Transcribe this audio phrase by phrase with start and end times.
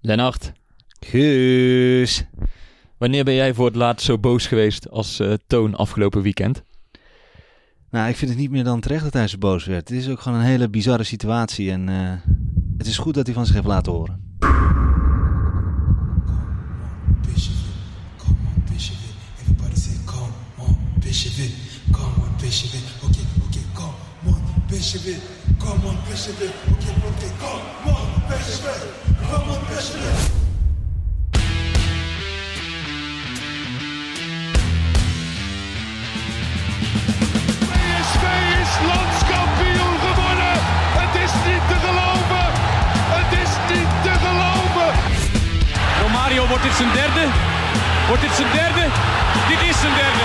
[0.00, 0.52] Lennart,
[1.00, 2.24] Guus.
[2.98, 6.62] wanneer ben jij voor het laatst zo boos geweest als eh, Toon afgelopen weekend?
[7.90, 9.88] Nou, ik vind het niet meer dan terecht dat hij zo boos werd.
[9.88, 12.32] Het is ook gewoon een hele bizarre situatie en eh,
[12.78, 14.24] het is goed dat hij van zich heeft laten horen.
[21.92, 22.14] Come
[24.26, 26.34] on, come on, on, Bishop.
[26.36, 28.62] Okay, okay, come on, Bishop.
[29.30, 30.00] Come on, Bishop.
[37.70, 38.24] PSV
[38.62, 40.54] is landskampioen geworden.
[41.00, 42.46] Het is niet te geloven.
[43.16, 44.90] Het is niet te geloven.
[46.02, 47.24] Romario, wordt dit zijn derde?
[48.06, 48.84] Wordt dit zijn derde?
[49.48, 50.24] Dit is zijn derde.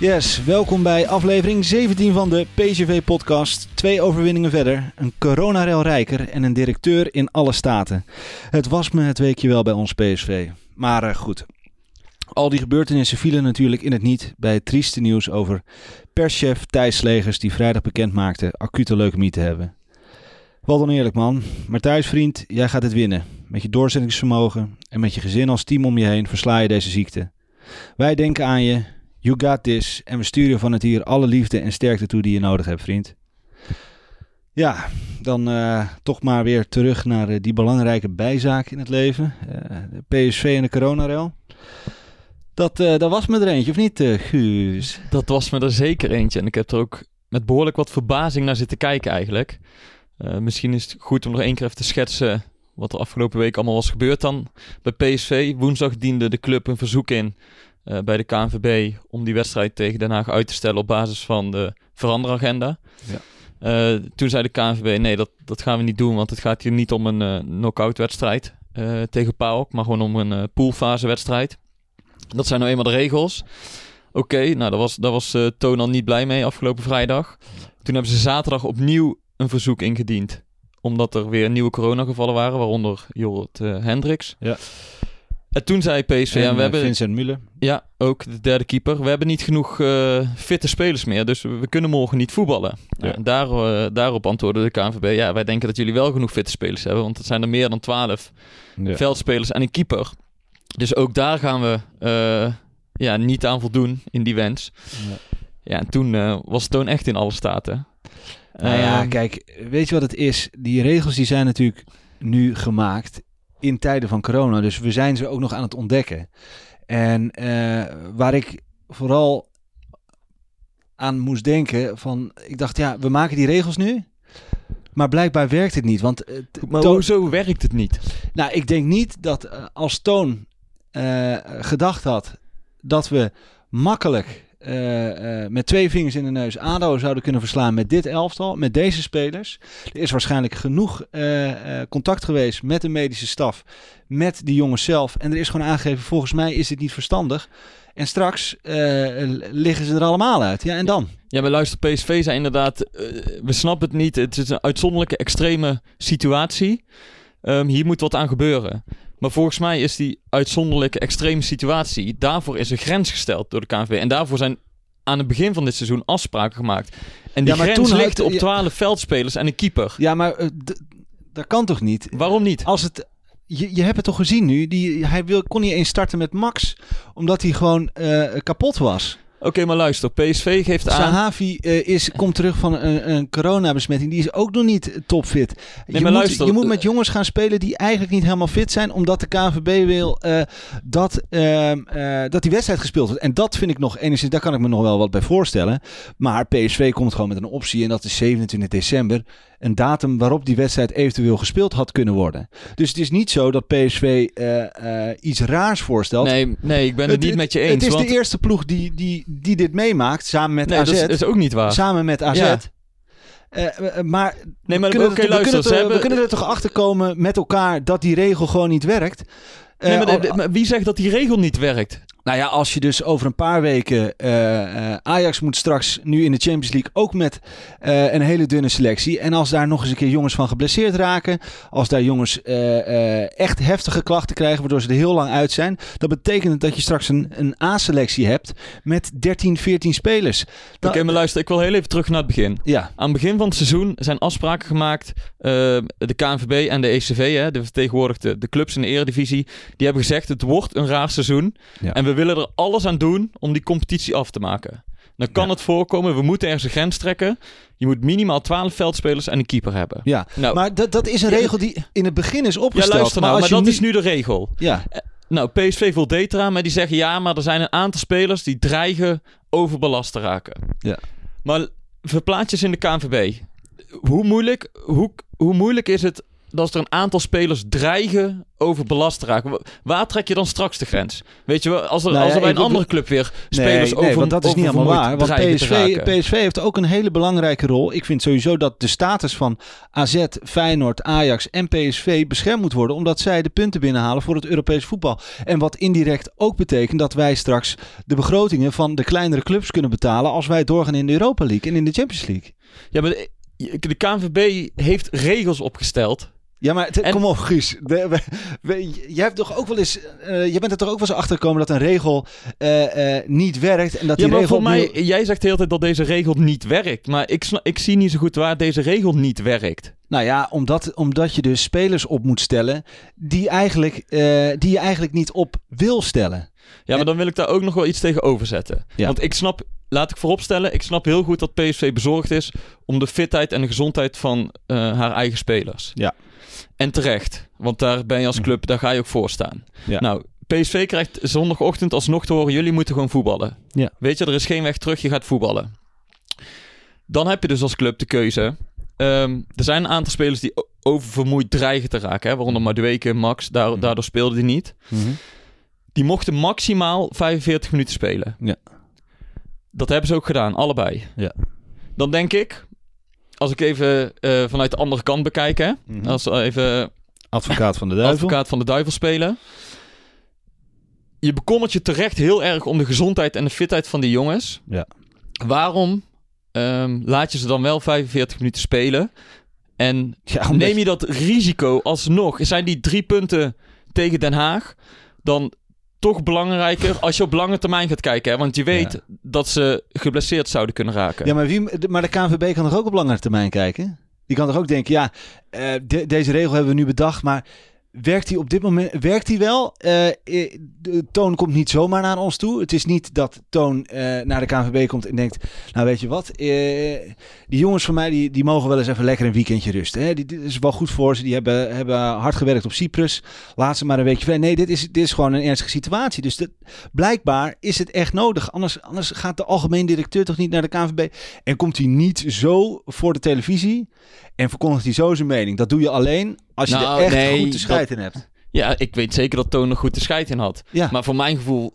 [0.00, 3.68] Yes, welkom bij aflevering 17 van de PGV-podcast.
[3.74, 8.04] Twee overwinningen verder, een coronarel rijker en een directeur in alle staten.
[8.50, 10.48] Het was me het weekje wel bij ons PSV.
[10.74, 11.46] Maar eh, goed,
[12.32, 15.62] al die gebeurtenissen vielen natuurlijk in het niet bij het trieste nieuws over
[16.12, 19.74] perschef Thijs Slegers die vrijdag bekend maakte acute leukemie te hebben.
[20.60, 23.24] Wat oneerlijk man, maar Thijs vriend, jij gaat het winnen.
[23.48, 26.90] Met je doorzettingsvermogen en met je gezin als team om je heen versla je deze
[26.90, 27.30] ziekte.
[27.96, 28.82] Wij denken aan je,
[29.26, 32.32] you got this en we sturen van het hier alle liefde en sterkte toe die
[32.32, 33.14] je nodig hebt vriend.
[34.52, 34.88] Ja,
[35.22, 39.34] dan eh, toch maar weer terug naar eh, die belangrijke bijzaak in het leven.
[39.48, 39.76] Eh,
[40.08, 41.32] PSV en de coronarel.
[42.54, 45.00] Dat, dat was me er eentje, of niet, Guus?
[45.10, 46.40] Dat was me er zeker eentje.
[46.40, 49.58] En ik heb er ook met behoorlijk wat verbazing naar zitten kijken eigenlijk.
[50.18, 52.42] Misschien is het goed om nog één keer even te schetsen
[52.74, 54.46] wat er afgelopen week allemaal was gebeurd dan.
[54.82, 57.34] Bij PSV, woensdag diende de club een verzoek in
[57.86, 61.24] eh, bij de KNVB om die wedstrijd tegen Den Haag uit te stellen op basis
[61.24, 62.78] van de veranderagenda.
[63.04, 63.20] Ja.
[63.58, 66.62] Eh, toen zei de KNVB, nee, dat, dat gaan we niet doen, want het gaat
[66.62, 68.54] hier niet om een eh knock-out wedstrijd
[69.10, 71.58] tegen PAOK, maar gewoon om een poolfase wedstrijd.
[72.28, 73.44] Dat zijn nou eenmaal de regels.
[74.12, 77.36] Oké, nou daar was, daar was Toon al niet blij mee afgelopen vrijdag.
[77.82, 80.42] Toen hebben ze zaterdag opnieuw een verzoek ingediend.
[80.80, 84.36] Omdat er weer nieuwe coronagevallen waren, waaronder Jorrit eh, Hendricks.
[84.38, 84.56] Ja.
[85.56, 87.38] En toen zei PSV, En, ja, we eh, hebben, Vincent Müller.
[87.58, 89.02] ja, ook de derde keeper.
[89.02, 92.78] We hebben niet genoeg eh, fitte spelers meer, dus we, kunnen morgen niet voetballen.
[92.98, 96.50] En daar, eh, daarop antwoordde de KNVB, ja, wij denken dat jullie wel genoeg fitte
[96.50, 98.32] spelers hebben, want het zijn er meer dan twaalf
[98.82, 98.96] Ja.
[98.96, 100.10] veldspelers en een keeper.
[100.76, 101.78] Dus ook daar gaan we
[102.92, 104.72] ja, niet aan voldoen in die wens.
[105.08, 105.16] Ja.
[105.62, 107.86] Ja, en toen was Toon echt in alle staten.
[108.52, 110.48] Nou ja, Ehm, kijk, weet je wat het is?
[110.58, 111.84] Die regels die zijn natuurlijk
[112.18, 113.22] nu gemaakt
[113.60, 114.60] in tijden van corona.
[114.60, 116.28] Dus we zijn ze ook nog aan het ontdekken.
[116.86, 119.48] En eh, waar ik vooral
[120.96, 122.32] aan moest denken van...
[122.46, 124.04] Ik dacht, ja, we maken die regels nu.
[124.92, 126.00] Maar blijkbaar werkt het niet.
[126.00, 126.16] Want
[126.52, 127.98] t- maar hoezo werkt het niet?
[128.32, 130.46] nou, ik denk niet dat eh, als Toon
[131.60, 132.38] gedacht had
[132.80, 133.32] dat we
[133.68, 138.06] makkelijk eh, eh, met twee vingers in de neus ADO zouden kunnen verslaan met dit
[138.06, 139.58] elftal, met deze spelers.
[139.92, 141.52] Er is waarschijnlijk genoeg eh,
[141.88, 143.64] contact geweest met de medische staf,
[144.06, 145.16] met die jongens zelf.
[145.16, 147.48] En er is gewoon aangegeven, volgens mij is dit niet verstandig.
[147.94, 148.56] En straks
[149.50, 150.62] liggen ze er allemaal uit.
[150.62, 151.08] Ja, en dan?
[151.28, 152.90] Ja, maar luister, PSV zei inderdaad,
[153.42, 154.16] we snappen het niet.
[154.16, 156.84] Het is een uitzonderlijke, extreme situatie.
[157.42, 158.84] Ehm, hier moet wat aan gebeuren.
[159.18, 163.66] Maar volgens mij is die uitzonderlijke, extreme situatie, daarvoor is een grens gesteld door de
[163.66, 163.92] KNVB.
[163.92, 164.58] En daarvoor zijn
[165.06, 166.96] aan het begin van dit seizoen afspraken gemaakt.
[167.32, 168.38] En die Ja, maar grens toen had- ligt op ja.
[168.38, 169.94] 12 veldspelers en een keeper.
[169.98, 170.32] Ja, maar
[170.64, 170.80] d-
[171.32, 172.06] dat kan toch niet?
[172.10, 172.64] Waarom niet?
[172.64, 173.06] Als het,
[173.46, 174.66] je, je hebt het toch gezien nu?
[174.66, 176.76] Die, hij wil, kon niet eens starten met Max,
[177.14, 179.18] omdat hij gewoon eh, kapot was.
[179.46, 181.00] Oké, maar luister, PSV geeft aan...
[181.00, 184.10] Sahavi eh, is, komt terug van een, een coronabesmetting.
[184.10, 185.54] Die is ook nog niet topfit.
[185.86, 188.46] je, maar moet, luister, je moet eh, met jongens gaan spelen die eigenlijk niet helemaal
[188.46, 188.92] fit zijn.
[188.92, 190.40] Omdat de KNVB wil eh,
[190.84, 193.22] dat, ehm, eh, dat die wedstrijd gespeeld wordt.
[193.22, 195.80] En dat vind ik nog enigszins, daar kan ik me nog wel wat bij voorstellen.
[196.16, 199.22] Maar PSV komt gewoon met een optie en dat is 27 december.
[199.66, 202.48] Een datum waarop die wedstrijd eventueel gespeeld had kunnen worden.
[202.74, 206.26] Dus het is niet zo dat PSV eh, eh, iets raars voorstelt.
[206.26, 207.72] Nee, nee, ik ben het, niet met je eens.
[207.72, 208.08] Het is want...
[208.08, 210.90] de eerste ploeg die, die, die dit meemaakt, samen met nee, AZ.
[211.00, 211.72] dat is, is ook niet waar.
[211.72, 212.38] Samen met AZ.
[212.38, 212.58] Ja.
[213.50, 213.66] Eh,
[214.02, 214.34] maar
[214.64, 216.70] Nee, maar we kunnen, er, we, luister, kunnen er, hebben- we kunnen er toch achter
[216.70, 219.22] komen met elkaar dat die regel gewoon niet werkt.
[219.78, 222.04] Nee, maar, de- maar wie zegt dat die regel niet werkt?
[222.26, 224.16] Nou ja, als je dus over een paar weken...
[224.16, 227.38] eh, eh, Ajax moet straks nu in de Champions League ook met
[227.80, 229.18] eh, een hele dunne selectie.
[229.18, 231.38] En als daar nog eens een keer jongens van geblesseerd raken...
[231.70, 234.60] als daar jongens echt heftige klachten krijgen...
[234.60, 235.78] waardoor ze er heel lang uit zijn...
[235.96, 238.52] dat betekent dat je straks een, een A-selectie hebt
[238.82, 240.44] met 13, 14 spelers.
[240.80, 242.58] Oké, maar luister, ik wil heel even terug naar het begin.
[242.62, 245.12] Ja, Aan het begin van het seizoen zijn afspraken gemaakt.
[245.38, 249.46] de KNVB en de ECV, hè, de vertegenwoordigde de clubs in de eredivisie.
[249.76, 251.56] Die hebben gezegd, het wordt een raar seizoen.
[251.80, 251.94] Ja.
[251.94, 254.84] En we willen er alles aan doen om die competitie af te maken.
[255.16, 255.50] Dan kan Ja.
[255.50, 257.38] het voorkomen, we moeten ergens een grens trekken.
[257.76, 260.00] Je moet minimaal 12 veldspelers en een keeper hebben.
[260.04, 260.26] ja.
[260.34, 262.94] Nou, maar dat, dat is een Ja, regel die in het begin is ja, opgesteld.
[262.94, 264.48] luister nou, maar, dat nu- is nu de regel.
[264.56, 264.82] Ja,
[265.28, 268.58] Nou, PSV voldeed eraan, maar die zeggen ja, maar er zijn een aantal spelers die
[268.58, 270.60] dreigen overbelast te raken.
[270.78, 270.98] Ja.
[271.42, 271.66] Maar
[272.02, 273.32] verplaats je eens in de KNVB.
[273.90, 279.26] Hoe moeilijk, hoe, hoe moeilijk is het dat er een aantal spelers dreigen overbelast te
[279.26, 279.50] raken?
[279.50, 281.22] Wa- Waar trek je dan straks de grens?
[281.46, 283.92] Weet je wel, als er, Nou als er bij een andere club weer nee, spelers
[283.92, 285.16] nee, over want dat is niet helemaal waar.
[285.16, 286.02] Want PSV.
[286.02, 287.92] PSV heeft ook een hele belangrijke rol.
[287.92, 289.58] Ik vind sowieso dat de status van
[289.90, 292.96] AZ, Feyenoord, Ajax en PSV beschermd moet worden.
[292.96, 295.20] Omdat zij de punten binnenhalen voor het Europees voetbal.
[295.44, 297.74] En wat indirect ook betekent dat wij straks
[298.06, 300.30] de begrotingen van de kleinere clubs kunnen betalen.
[300.30, 302.54] als wij doorgaan in de Europa League en in de Champions League.
[302.90, 303.28] Ja, maar de,
[303.78, 306.30] de KNVB heeft regels opgesteld.
[306.58, 307.76] Ja, maar te- En- kom op, Guus.
[307.82, 308.08] We-
[308.62, 309.98] we- jij hebt toch ook wel eens.
[310.26, 312.26] je bent er toch ook wel eens achter gekomen dat een regel
[312.58, 313.96] eh, eh, niet werkt.
[313.98, 314.54] En dat Ja, die maar regel.
[314.56, 317.06] voor mij, jij zegt de hele tijd dat deze regel niet werkt.
[317.06, 319.94] Maar ik, ik zie niet zo goed waar deze regel niet werkt.
[320.08, 322.82] Nou ja, omdat, omdat je dus spelers op moet stellen.
[323.14, 324.04] die, eigenlijk,
[324.58, 326.50] die je eigenlijk niet op wil stellen.
[326.84, 328.84] Ja, maar dan wil ik daar ook nog wel iets tegenover zetten.
[328.96, 329.06] Ja.
[329.06, 332.52] Want ik snap, laat ik vooropstellen, ik snap heel goed dat PSV bezorgd is
[332.84, 335.90] om de fitheid en de gezondheid van haar eigen spelers.
[335.94, 336.14] Ja.
[336.76, 339.64] En terecht, want daar ben je als club, daar ga je ook voor staan.
[339.86, 340.00] Ja.
[340.00, 343.56] Nou, PSV krijgt zondagochtend alsnog te horen, jullie moeten gewoon voetballen.
[343.70, 343.90] Ja.
[343.98, 345.74] Weet je, er is geen weg terug, je gaat voetballen.
[347.06, 348.56] Dan heb je dus als club de keuze.
[348.96, 352.30] Ehm, er zijn een aantal spelers die oververmoeid dreigen te raken.
[352.30, 352.36] Hè?
[352.36, 353.80] Waaronder Madueke, Max, daar, Mhm.
[353.80, 354.74] daardoor speelde hij niet.
[355.92, 358.36] Die mochten maximaal 45 minuten spelen.
[358.40, 358.56] Ja.
[359.70, 361.04] Dat hebben ze ook gedaan, allebei.
[361.16, 361.34] Ja.
[361.96, 362.65] Dan denk ik,
[363.36, 366.06] als ik even eh, vanuit de andere kant bekijk, hè, Mhm.
[366.08, 366.90] als we even
[367.28, 368.14] Advocaat van de duivel.
[368.14, 369.38] advocaat van de duivel spelen.
[371.18, 374.60] Je bekommert je terecht heel erg om de gezondheid en de fitheid van die jongens.
[374.68, 374.86] Ja.
[375.46, 376.04] Waarom
[376.52, 379.10] ehm, laat je ze dan wel 45 minuten spelen?
[379.76, 382.38] En Ja, neem je dat risico alsnog?
[382.40, 383.56] Zijn die drie punten
[383.92, 384.74] tegen Den Haag
[385.22, 385.52] dan
[385.98, 388.32] toch belangrijker als je op lange termijn gaat kijken?
[388.32, 388.38] Hè?
[388.38, 389.00] Want je weet Ja.
[389.22, 391.26] dat ze geblesseerd zouden kunnen raken.
[391.26, 393.98] Ja, maar, wie, maar de KNVB kan toch ook op langere termijn kijken?
[394.26, 395.10] Die kan toch ook denken, ja,
[395.50, 397.44] eh, de- deze regel hebben we nu bedacht, maar
[398.02, 399.74] werkt die op dit moment werkt die wel?
[399.78, 402.60] De Toon komt niet zomaar naar ons toe.
[402.60, 406.08] Het is niet dat Toon eh, naar de KNVB komt en denkt, nou weet je
[406.08, 406.30] wat,
[407.46, 410.02] die jongens van mij die, die mogen wel eens even lekker een weekendje rusten.
[410.02, 410.14] Hè?
[410.14, 411.22] Dit is wel goed voor ze.
[411.22, 413.22] Die hebben, hebben hard gewerkt op Cyprus.
[413.54, 414.38] Laat ze maar een weekje vrij.
[414.38, 416.22] Nee, dit is, dit is gewoon een ernstige situatie.
[416.22, 416.48] Dus dat,
[416.92, 418.52] blijkbaar is het echt nodig.
[418.52, 421.12] Anders, anders gaat de algemeen directeur toch niet naar de KNVB.
[421.44, 423.88] En komt hij niet zo voor de televisie
[424.34, 425.56] en verkondigt hij zo zijn mening.
[425.56, 428.28] Dat doe je alleen als je Nou, er echt nee, goed te scheid in hebt.
[428.50, 430.62] Ja, ik weet zeker dat Toon er goed de scheid in had.
[430.70, 430.88] Ja.
[430.92, 431.74] Maar voor mijn gevoel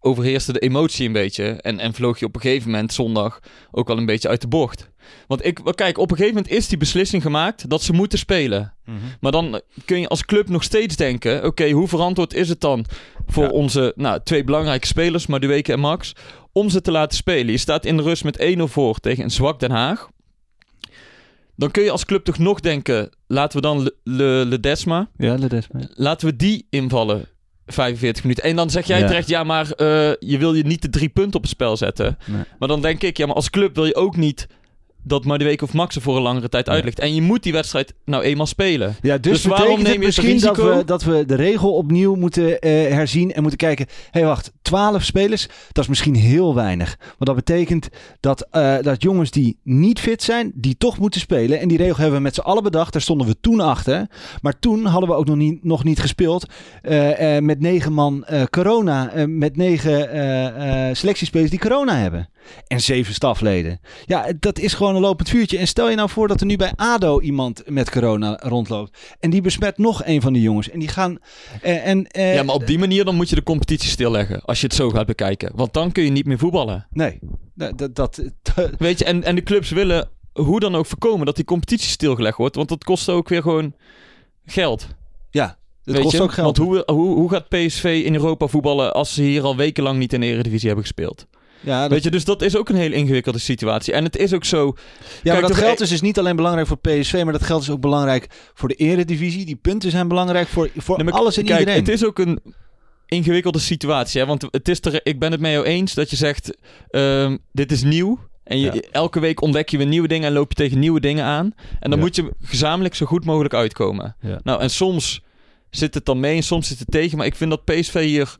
[0.00, 1.44] overheerste de emotie een beetje.
[1.44, 4.48] En, en vloog je op een gegeven moment zondag ook wel een beetje uit de
[4.48, 4.90] bocht.
[5.26, 8.74] Want ik, kijk, op een gegeven moment is die beslissing gemaakt dat ze moeten spelen.
[9.20, 12.84] Maar dan kun je als club nog steeds denken: oké, hoe verantwoord is het dan
[13.26, 13.50] voor Ja.
[13.50, 16.12] onze nou, twee belangrijke spelers, Madueke en Max,
[16.52, 17.50] om ze te laten spelen?
[17.52, 20.08] Je staat in de rust met 1-0 voor tegen een zwak Den Haag.
[21.56, 25.36] Dan kun je als club toch nog denken: laten we dan Le, Le, Ledesma, Ja,
[25.50, 27.24] is laten we die invallen
[27.66, 28.44] 45 minuten.
[28.44, 29.06] En dan zeg jij Ja.
[29.06, 29.86] terecht: ja, maar eh,
[30.18, 32.16] je wil je niet de drie punten op het spel zetten.
[32.26, 32.42] Nee.
[32.58, 34.46] Maar dan denk ik: ja, maar als club wil je ook niet
[35.06, 36.98] dat Madueke of Max er voor een langere tijd uitlegt.
[36.98, 38.96] En je moet die wedstrijd nou eenmaal spelen.
[39.02, 42.14] Ja, dus, Dus waarom neem je het misschien dat we, dat we de regel opnieuw
[42.14, 43.86] moeten eh, herzien en moeten kijken.
[44.10, 46.96] Hé, hey, wacht, 12 spelers, dat is misschien heel weinig.
[46.98, 47.88] Want dat betekent
[48.20, 51.60] dat, eh, dat jongens die niet fit zijn, die toch moeten spelen.
[51.60, 52.92] En die regel hebben we met z'n allen bedacht.
[52.92, 54.06] Daar stonden we toen achter.
[54.42, 56.46] Maar toen hadden we ook nog niet, nog niet gespeeld
[56.82, 59.12] eh, met negen man corona.
[59.26, 62.28] met negen selectiespelers die corona hebben.
[62.66, 63.80] En zeven stafleden.
[64.04, 65.58] Ja, dat is gewoon een lopend vuurtje.
[65.58, 68.98] En stel je nou voor dat er nu bij ADO iemand met corona rondloopt.
[69.20, 70.70] En die besmet nog een van die jongens.
[70.70, 71.18] En die gaan...
[71.62, 74.42] eh, en, eh, Ja, maar op die manier dan moet je de competitie stilleggen.
[74.42, 75.52] Als je het zo gaat bekijken.
[75.54, 76.86] Want dan kun je niet meer voetballen.
[76.90, 77.18] Nee,
[77.54, 77.78] dat...
[77.78, 77.94] dat,
[78.54, 81.90] dat Weet je, en, en de clubs willen hoe dan ook voorkomen dat die competitie
[81.90, 82.56] stilgelegd wordt.
[82.56, 83.74] Want dat kost ook weer gewoon
[84.44, 84.86] geld.
[85.30, 86.22] ja, het weet kost je?
[86.22, 86.56] ook geld.
[86.56, 90.12] Want hoe, hoe, hoe gaat PSV in Europa voetballen als ze hier al wekenlang niet
[90.12, 91.26] in de Eredivisie hebben gespeeld?
[91.60, 93.92] Ja, dat, Weet je, dus dat is ook een hele ingewikkelde situatie.
[93.92, 94.64] En het is ook zo...
[94.66, 97.42] ja, maar Kijk, dat toch- geld is dus niet alleen belangrijk voor PSV, maar dat
[97.42, 99.44] geld is ook belangrijk voor de eredivisie.
[99.46, 101.80] Die punten zijn belangrijk voor, voor Nee, maar alles en kijk, iedereen.
[101.80, 102.40] Het is ook een
[103.06, 104.20] ingewikkelde situatie.
[104.20, 104.26] Hè?
[104.26, 106.56] Want het is er, ik ben het met jou eens dat je zegt:
[106.90, 108.18] ehm, dit is nieuw.
[108.44, 108.80] En je, Ja.
[108.90, 111.52] elke week ontdek je weer nieuwe dingen en loop je tegen nieuwe dingen aan.
[111.80, 112.04] En dan Ja.
[112.04, 114.16] moet je gezamenlijk zo goed mogelijk uitkomen.
[114.20, 114.40] Ja.
[114.42, 115.20] Nou, en soms
[115.70, 117.16] zit het dan mee en soms zit het tegen.
[117.18, 118.36] Maar ik vind dat PSV hier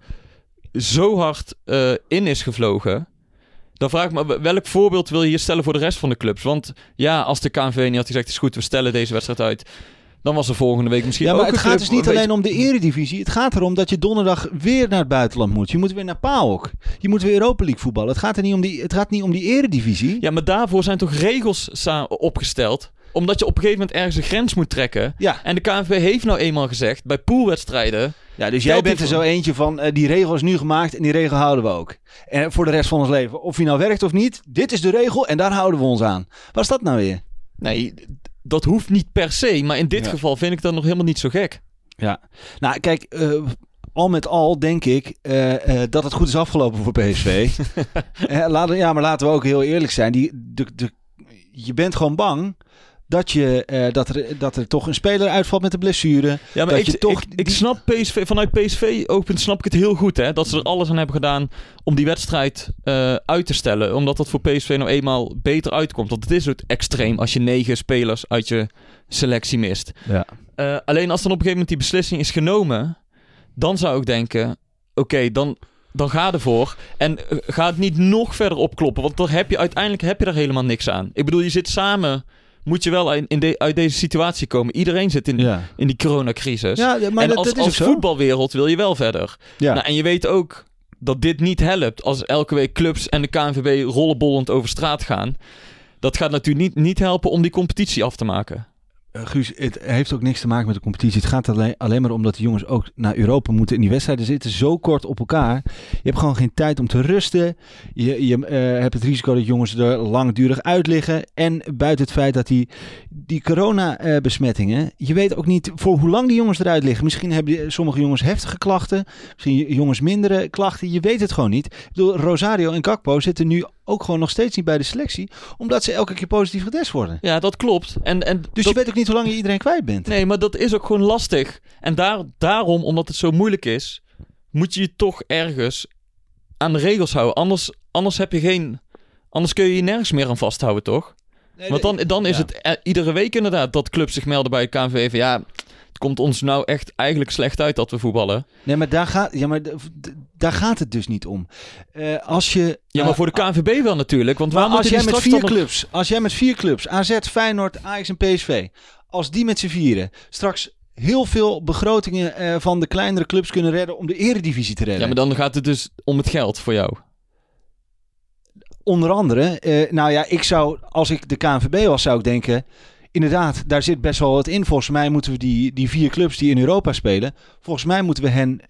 [0.78, 3.09] zo hard eh, in is gevlogen.
[3.73, 6.16] Dan vraag ik me, welk voorbeeld wil je hier stellen voor de rest van de
[6.16, 6.42] clubs?
[6.42, 9.71] Want ja, als de KNV niet had gezegd, is goed, we stellen deze wedstrijd uit.
[10.23, 12.42] Dan was er volgende week misschien Ja, ook maar het gaat dus niet alleen om
[12.42, 13.18] de eredivisie.
[13.18, 15.71] Het gaat erom dat je donderdag weer naar het buitenland moet.
[15.71, 16.71] Je moet weer naar PAOK.
[16.99, 18.09] Je moet weer Europa League voetballen.
[18.09, 20.16] Het gaat, er niet om die, het gaat niet om die eredivisie.
[20.21, 22.90] Ja, maar daarvoor zijn toch regels opgesteld?
[23.17, 25.15] Omdat je op een gegeven moment ergens een grens moet trekken.
[25.19, 28.13] Ja, En de KNVB heeft nou eenmaal gezegd, bij poolwedstrijden...
[28.35, 31.03] ja dus jij bent er zo eentje van, eh, die regel is nu gemaakt en
[31.03, 31.97] die regel houden we ook.
[32.29, 33.43] En voor de rest van ons leven.
[33.43, 36.03] Of die nou werkt of niet, dit is de regel en daar houden we ons
[36.03, 36.27] aan.
[36.53, 37.21] Wat is dat nou weer?
[37.57, 37.95] Nee,
[38.43, 39.61] dat hoeft niet per se.
[39.65, 40.11] Maar in dit Ja.
[40.11, 41.61] geval vind ik dat nog helemaal niet zo gek.
[41.89, 42.21] Ja,
[42.59, 43.31] nou kijk, eh,
[43.93, 47.49] al met al denk ik eh, dat het goed is afgelopen voor PSV.
[48.49, 50.13] Laten, ja, maar laten we ook heel eerlijk zijn.
[50.13, 50.91] Die, de, de,
[51.53, 52.57] je bent gewoon bang
[53.09, 56.39] dat, je, eh, dat, er, dat er toch een speler uitvalt met een blessure.
[56.53, 59.73] Ja, maar Dat ik, je toch ik, ik snap PSV, vanuit PSV-oogpunt snap ik het
[59.73, 60.17] heel goed.
[60.17, 61.51] Hè, dat ze er alles aan hebben gedaan
[61.85, 63.95] om die wedstrijd eh, uit te stellen.
[63.97, 66.11] Omdat dat voor PSV nou eenmaal beter uitkomt.
[66.11, 68.67] Want het is ook extreem als je negen spelers uit je
[69.09, 69.93] selectie mist.
[70.09, 70.27] Ja.
[70.55, 72.99] Eh, alleen als dan op een gegeven moment die beslissing is genomen,
[73.55, 74.57] dan zou ik denken:
[74.95, 75.57] oké, dan,
[75.93, 76.77] dan ga ervoor.
[76.97, 80.35] En ga het niet nog verder opkloppen, want dan heb je uiteindelijk heb je er
[80.35, 81.11] helemaal niks aan.
[81.13, 82.25] Ik bedoel, je zit samen,
[82.67, 84.77] moet je wel in, in de, uit deze situatie komen.
[84.77, 86.79] Iedereen zit in, Ja, in die coronacrisis.
[86.79, 89.37] ja maar en dat, als, dat is als voetbalwereld wil je wel verder.
[89.59, 89.75] Ja.
[89.75, 90.65] Nou, en je weet ook
[90.99, 95.37] dat dit niet helpt als elke week clubs en de KNVB rollenbollend over straat gaan.
[96.01, 98.67] Dat gaat natuurlijk niet, niet helpen om die competitie af te maken.
[99.17, 101.21] Eh, Guus, het heeft ook niks te maken met de competitie.
[101.21, 103.75] Het gaat alleen, alleen maar om dat de jongens ook naar Europa moeten.
[103.75, 105.63] En die wedstrijden zitten zo kort op elkaar.
[105.91, 107.57] Je hebt gewoon geen tijd om te rusten.
[107.95, 111.23] Je, je eh, hebt het risico dat jongens er langdurig uit liggen.
[111.35, 112.69] En buiten het feit dat die,
[113.09, 114.91] die corona-besmettingen...
[114.97, 117.05] je weet ook niet voor hoe lang die jongens eruit liggen.
[117.05, 119.05] Misschien hebben sommige jongens heftige klachten.
[119.35, 120.91] Misschien jongens mindere klachten.
[120.91, 121.67] Je weet het gewoon niet.
[121.67, 125.31] Ik bedoel, Rosario en Gakpo zitten nu ook gewoon nog steeds niet bij de selectie.
[125.57, 127.19] Omdat ze elke keer positief getest worden.
[127.21, 127.97] Ja, dat klopt.
[128.02, 130.07] En, en Dus dat- je weet ook niet hoe lang je iedereen kwijt bent.
[130.07, 131.61] Nee, maar dat is ook gewoon lastig.
[131.81, 134.02] En daar, daarom, omdat het zo moeilijk is,
[134.50, 135.87] moet je je toch ergens
[136.57, 137.35] aan de regels houden.
[137.35, 138.81] Anders, anders heb je geen.
[139.28, 141.14] Anders kun je je nergens meer aan vasthouden, toch?
[141.69, 142.43] Want dan, dan is ja.
[142.43, 145.43] het eh, iedere week inderdaad dat clubs zich melden bij van ja,
[145.88, 148.47] het komt ons nou echt eigenlijk slecht uit dat we voetballen.
[148.62, 149.61] Nee, maar daar gaat, ja, maar
[150.38, 151.47] daar gaat het dus niet om.
[151.93, 154.38] Eh, als je, Ja, maar eh, voor de KNVB wel natuurlijk.
[154.38, 157.83] Want waar maar als jij met vier clubs, als jij met vier clubs, AZ, Feyenoord,
[157.83, 158.69] Ajax en PSV,
[159.09, 163.71] als die met z'n vieren straks heel veel begrotingen eh, van de kleinere clubs kunnen
[163.71, 165.00] redden om de eredivisie te redden.
[165.00, 166.97] Ja, maar dan gaat het dus om het geld voor jou.
[168.83, 169.59] Onder andere,
[169.90, 172.64] nou ja, ik zou, als ik de KNVB was, zou ik denken,
[173.11, 174.64] inderdaad, daar zit best wel wat in.
[174.64, 178.25] Volgens mij moeten we die, die vier clubs die in Europa spelen, volgens mij moeten
[178.25, 178.61] we hen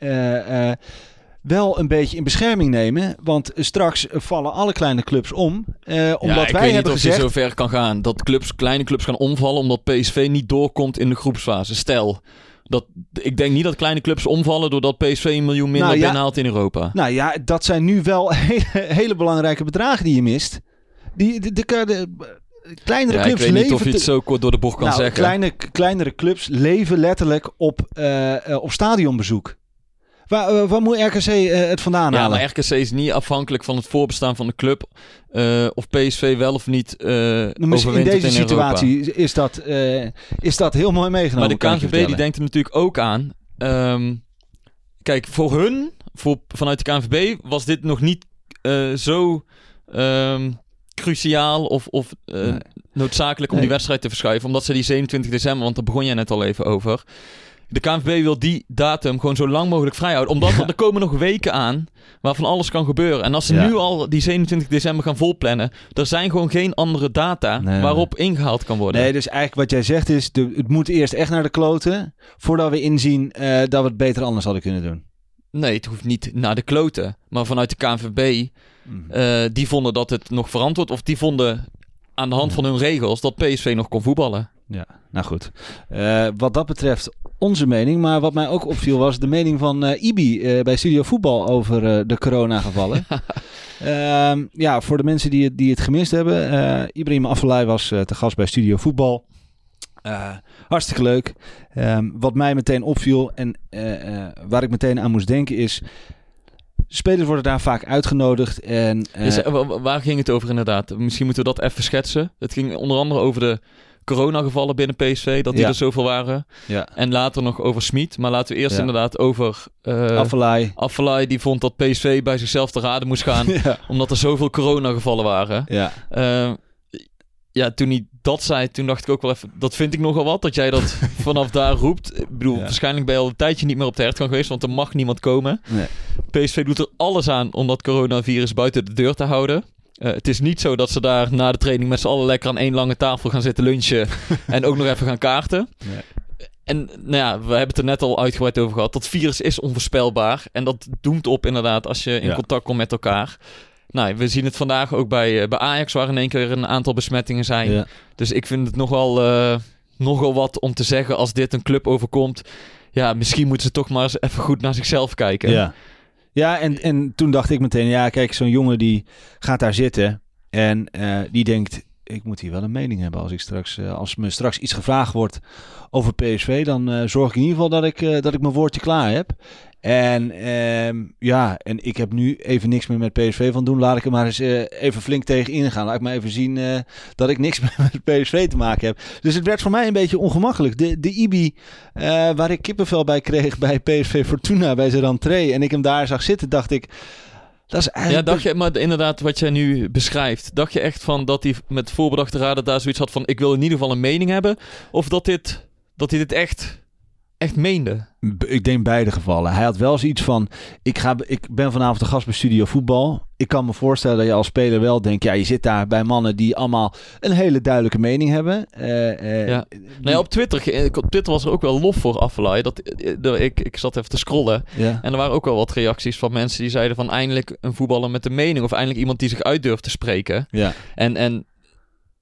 [1.47, 3.17] wel een beetje in bescherming nemen.
[3.23, 5.65] Want straks vallen alle kleine clubs om.
[5.83, 7.17] eh, ja, omdat ik wij weet niet hebben of gezegd...
[7.17, 8.03] je zo ver kan gaan.
[8.03, 11.75] Dat clubs, kleine clubs gaan omvallen omdat PSV niet doorkomt in de groepsfase.
[11.75, 12.21] Stel,
[12.63, 16.05] dat, ik denk niet dat kleine clubs omvallen doordat PSV een miljoen minder Nou ja.
[16.05, 16.91] binnenhaalt in Europa.
[16.93, 20.61] Nou ja, dat zijn nu wel hele, hele belangrijke bedragen die je mist.
[21.15, 22.09] Die, de, de, de- de
[22.85, 23.77] kleinere ja, ik clubs weet niet leven...
[23.77, 25.15] of je het zo kort door de bocht kan nou, zeggen.
[25.15, 29.57] Kleine, kleinere clubs leven letterlijk op, eh, eh, op stadionbezoek.
[30.29, 32.39] Waar, eh, waar moet RKC eh, het vandaan Ja, halen?
[32.39, 34.83] maar RKC is niet afhankelijk van het voorbestaan van de club.
[35.31, 38.77] eh, of PSV wel of niet Nou, misschien in deze in Europa.
[38.77, 39.61] situatie is dat,
[40.39, 41.59] is dat heel mooi meegenomen.
[41.61, 43.31] Maar de KNVB die denkt er natuurlijk ook aan.
[43.59, 44.15] Ehm,
[45.03, 48.25] kijk, voor hun, voor, vanuit de KNVB, was dit nog niet
[48.97, 49.45] zo
[49.93, 50.51] ehm,
[50.95, 52.53] cruciaal of, of Nee.
[52.93, 53.67] noodzakelijk om Nee.
[53.67, 54.47] die wedstrijd te verschuiven.
[54.47, 57.03] Omdat ze die 27 december, want daar begon jij net al even over.
[57.69, 60.35] De KNVB wil die datum gewoon zo lang mogelijk vrijhouden.
[60.35, 61.85] Omdat er, er komen nog weken aan
[62.21, 63.25] waarvan alles kan gebeuren.
[63.25, 63.67] En als ze Ja.
[63.67, 65.71] nu al die 27 december gaan volplannen...
[65.93, 67.81] er zijn gewoon geen andere data Nee.
[67.81, 69.01] waarop ingehaald kan worden.
[69.01, 72.15] Nee, dus eigenlijk wat jij zegt is, de, het moet eerst echt naar de kloten,
[72.37, 75.05] voordat we inzien eh, dat we het beter anders hadden kunnen doen.
[75.51, 77.17] Nee, het hoeft niet naar de kloten.
[77.29, 78.47] Maar vanuit de KNVB,
[78.83, 79.11] Mhm.
[79.11, 80.91] eh, die vonden dat het nog verantwoord...
[80.91, 81.65] of die vonden
[82.15, 84.51] aan de hand van hun regels dat PSV nog kon voetballen.
[84.69, 85.51] Ja, nou goed.
[85.89, 88.01] Eh, wat dat betreft onze mening.
[88.01, 91.47] Maar wat mij ook opviel was de mening van eh, Ibi eh, bij Studio Voetbal
[91.49, 93.05] over de coronagevallen.
[93.81, 96.89] Ehm ja, voor de mensen die het, die het gemist hebben.
[96.93, 99.25] Ibrahim Afellay was te gast bij Studio Voetbal.
[100.69, 101.33] Hartstikke leuk.
[101.75, 103.59] Ehm, wat mij meteen opviel en
[104.49, 105.83] waar ik meteen aan moest denken is...
[106.89, 109.07] Spelers worden daar vaak uitgenodigd en...
[109.19, 110.99] Dus, wa- wa- waar ging het over inderdaad?
[110.99, 112.33] Misschien moeten we dat even schetsen.
[112.39, 113.61] Het ging onder andere over de
[114.07, 115.69] coronagevallen binnen PSV, dat die Ja.
[115.69, 116.47] er zoveel waren.
[116.67, 118.19] ja, En later nog over Smit.
[118.19, 118.81] Maar laten we eerst Ja.
[118.81, 120.17] inderdaad over uh.
[120.75, 121.27] Affelay.
[121.27, 123.47] Die vond dat PSV bij zichzelf te raden moest gaan,
[123.89, 125.65] omdat er zoveel coronagevallen waren.
[125.69, 126.51] ja, Eh,
[127.53, 130.25] ja, toen hij dat zei, toen dacht ik ook wel even, dat vind ik nogal
[130.25, 130.83] wat, dat jij dat
[131.27, 132.21] vanaf daar roept.
[132.21, 134.63] Ik bedoel, waarschijnlijk ben je al een tijdje niet meer op de hertgang geweest, want
[134.63, 135.61] er mag niemand komen.
[135.69, 135.87] nee.
[136.45, 139.65] PSV doet er alles aan om dat coronavirus buiten de deur te houden.
[139.97, 142.49] Eh, het is niet zo dat ze daar na de training met z'n allen lekker
[142.49, 144.09] aan één lange tafel gaan zitten lunchen
[144.47, 145.69] en ook nog even gaan kaarten.
[145.87, 146.01] Nee.
[146.65, 148.93] En nou ja, we hebben het er net al uitgebreid over gehad.
[148.93, 152.35] Dat virus is onvoorspelbaar en dat doemt op inderdaad als je in Ja.
[152.35, 153.37] contact komt met elkaar.
[153.91, 156.67] Nou, we zien het vandaag ook bij, eh, bij Ajax, waar in één keer een
[156.67, 157.71] aantal besmettingen zijn.
[157.71, 157.87] Ja.
[158.15, 159.57] Dus ik vind het nogal, eh
[159.97, 162.43] nogal wat om te zeggen als dit een club overkomt.
[162.91, 165.51] Ja, misschien moeten ze toch maar eens even goed naar zichzelf kijken.
[165.51, 165.75] Ja,
[166.39, 169.05] ja en, en toen dacht ik meteen, ja, kijk, zo'n jongen die
[169.39, 173.33] gaat daar zitten en eh, die denkt, ik moet hier wel een mening hebben als
[173.33, 175.41] ik straks, eh, als me straks iets gevraagd wordt
[175.91, 178.81] over PSV, dan eh, zorg ik in ieder geval dat ik, dat ik mijn woordje
[178.81, 179.31] klaar heb.
[179.81, 183.79] En ehm, ja, en ik heb nu even niks meer met PSV van doen.
[183.79, 185.87] Laat ik er maar eens eh, even flink tegen ingaan.
[185.87, 186.79] Laat ik maar even zien eh,
[187.15, 188.99] dat ik niks meer met PSV te maken heb.
[189.21, 190.79] Dus het werd voor mij een beetje ongemakkelijk.
[190.79, 191.55] De, de IBI,
[191.93, 195.53] eh, waar ik kippenvel bij kreeg bij PSV Fortuna, bij zijn rentree.
[195.53, 196.89] En ik hem daar zag zitten, dacht ik...
[197.67, 198.27] Dat is Ja, eigenlijk...
[198.27, 201.91] dacht je, maar inderdaad, wat jij nu beschrijft, dacht je echt van dat hij met
[201.91, 204.57] voorbedachte raden daar zoiets had van: ik wil in ieder geval een mening hebben?
[204.91, 206.81] Of dat, dit, dat hij dit echt,
[207.39, 208.07] echt meende?
[208.47, 209.53] Ik denk beide gevallen.
[209.53, 210.49] Hij had wel zoiets van:
[210.83, 213.23] ik, ga, ik ben vanavond de gast bij Studio Voetbal.
[213.37, 216.05] Ik kan me voorstellen dat je als speler wel denkt: ja, je zit daar bij
[216.05, 218.67] mannen die allemaal een hele duidelijke mening hebben.
[218.71, 219.65] Eh, eh, Ja.
[219.69, 222.63] die- Nou op Twitter, ge- op Twitter was er ook wel lof voor Affelay.
[222.63, 224.65] Dat, eh, eh, ik, ik zat even te scrollen.
[224.77, 224.99] ja.
[225.03, 228.11] En er waren ook wel wat reacties van mensen die zeiden van eindelijk een voetballer
[228.11, 228.65] met een mening.
[228.65, 230.47] Of eindelijk iemand die zich uit durft te spreken.
[230.51, 230.73] Ja.
[230.95, 231.33] En, en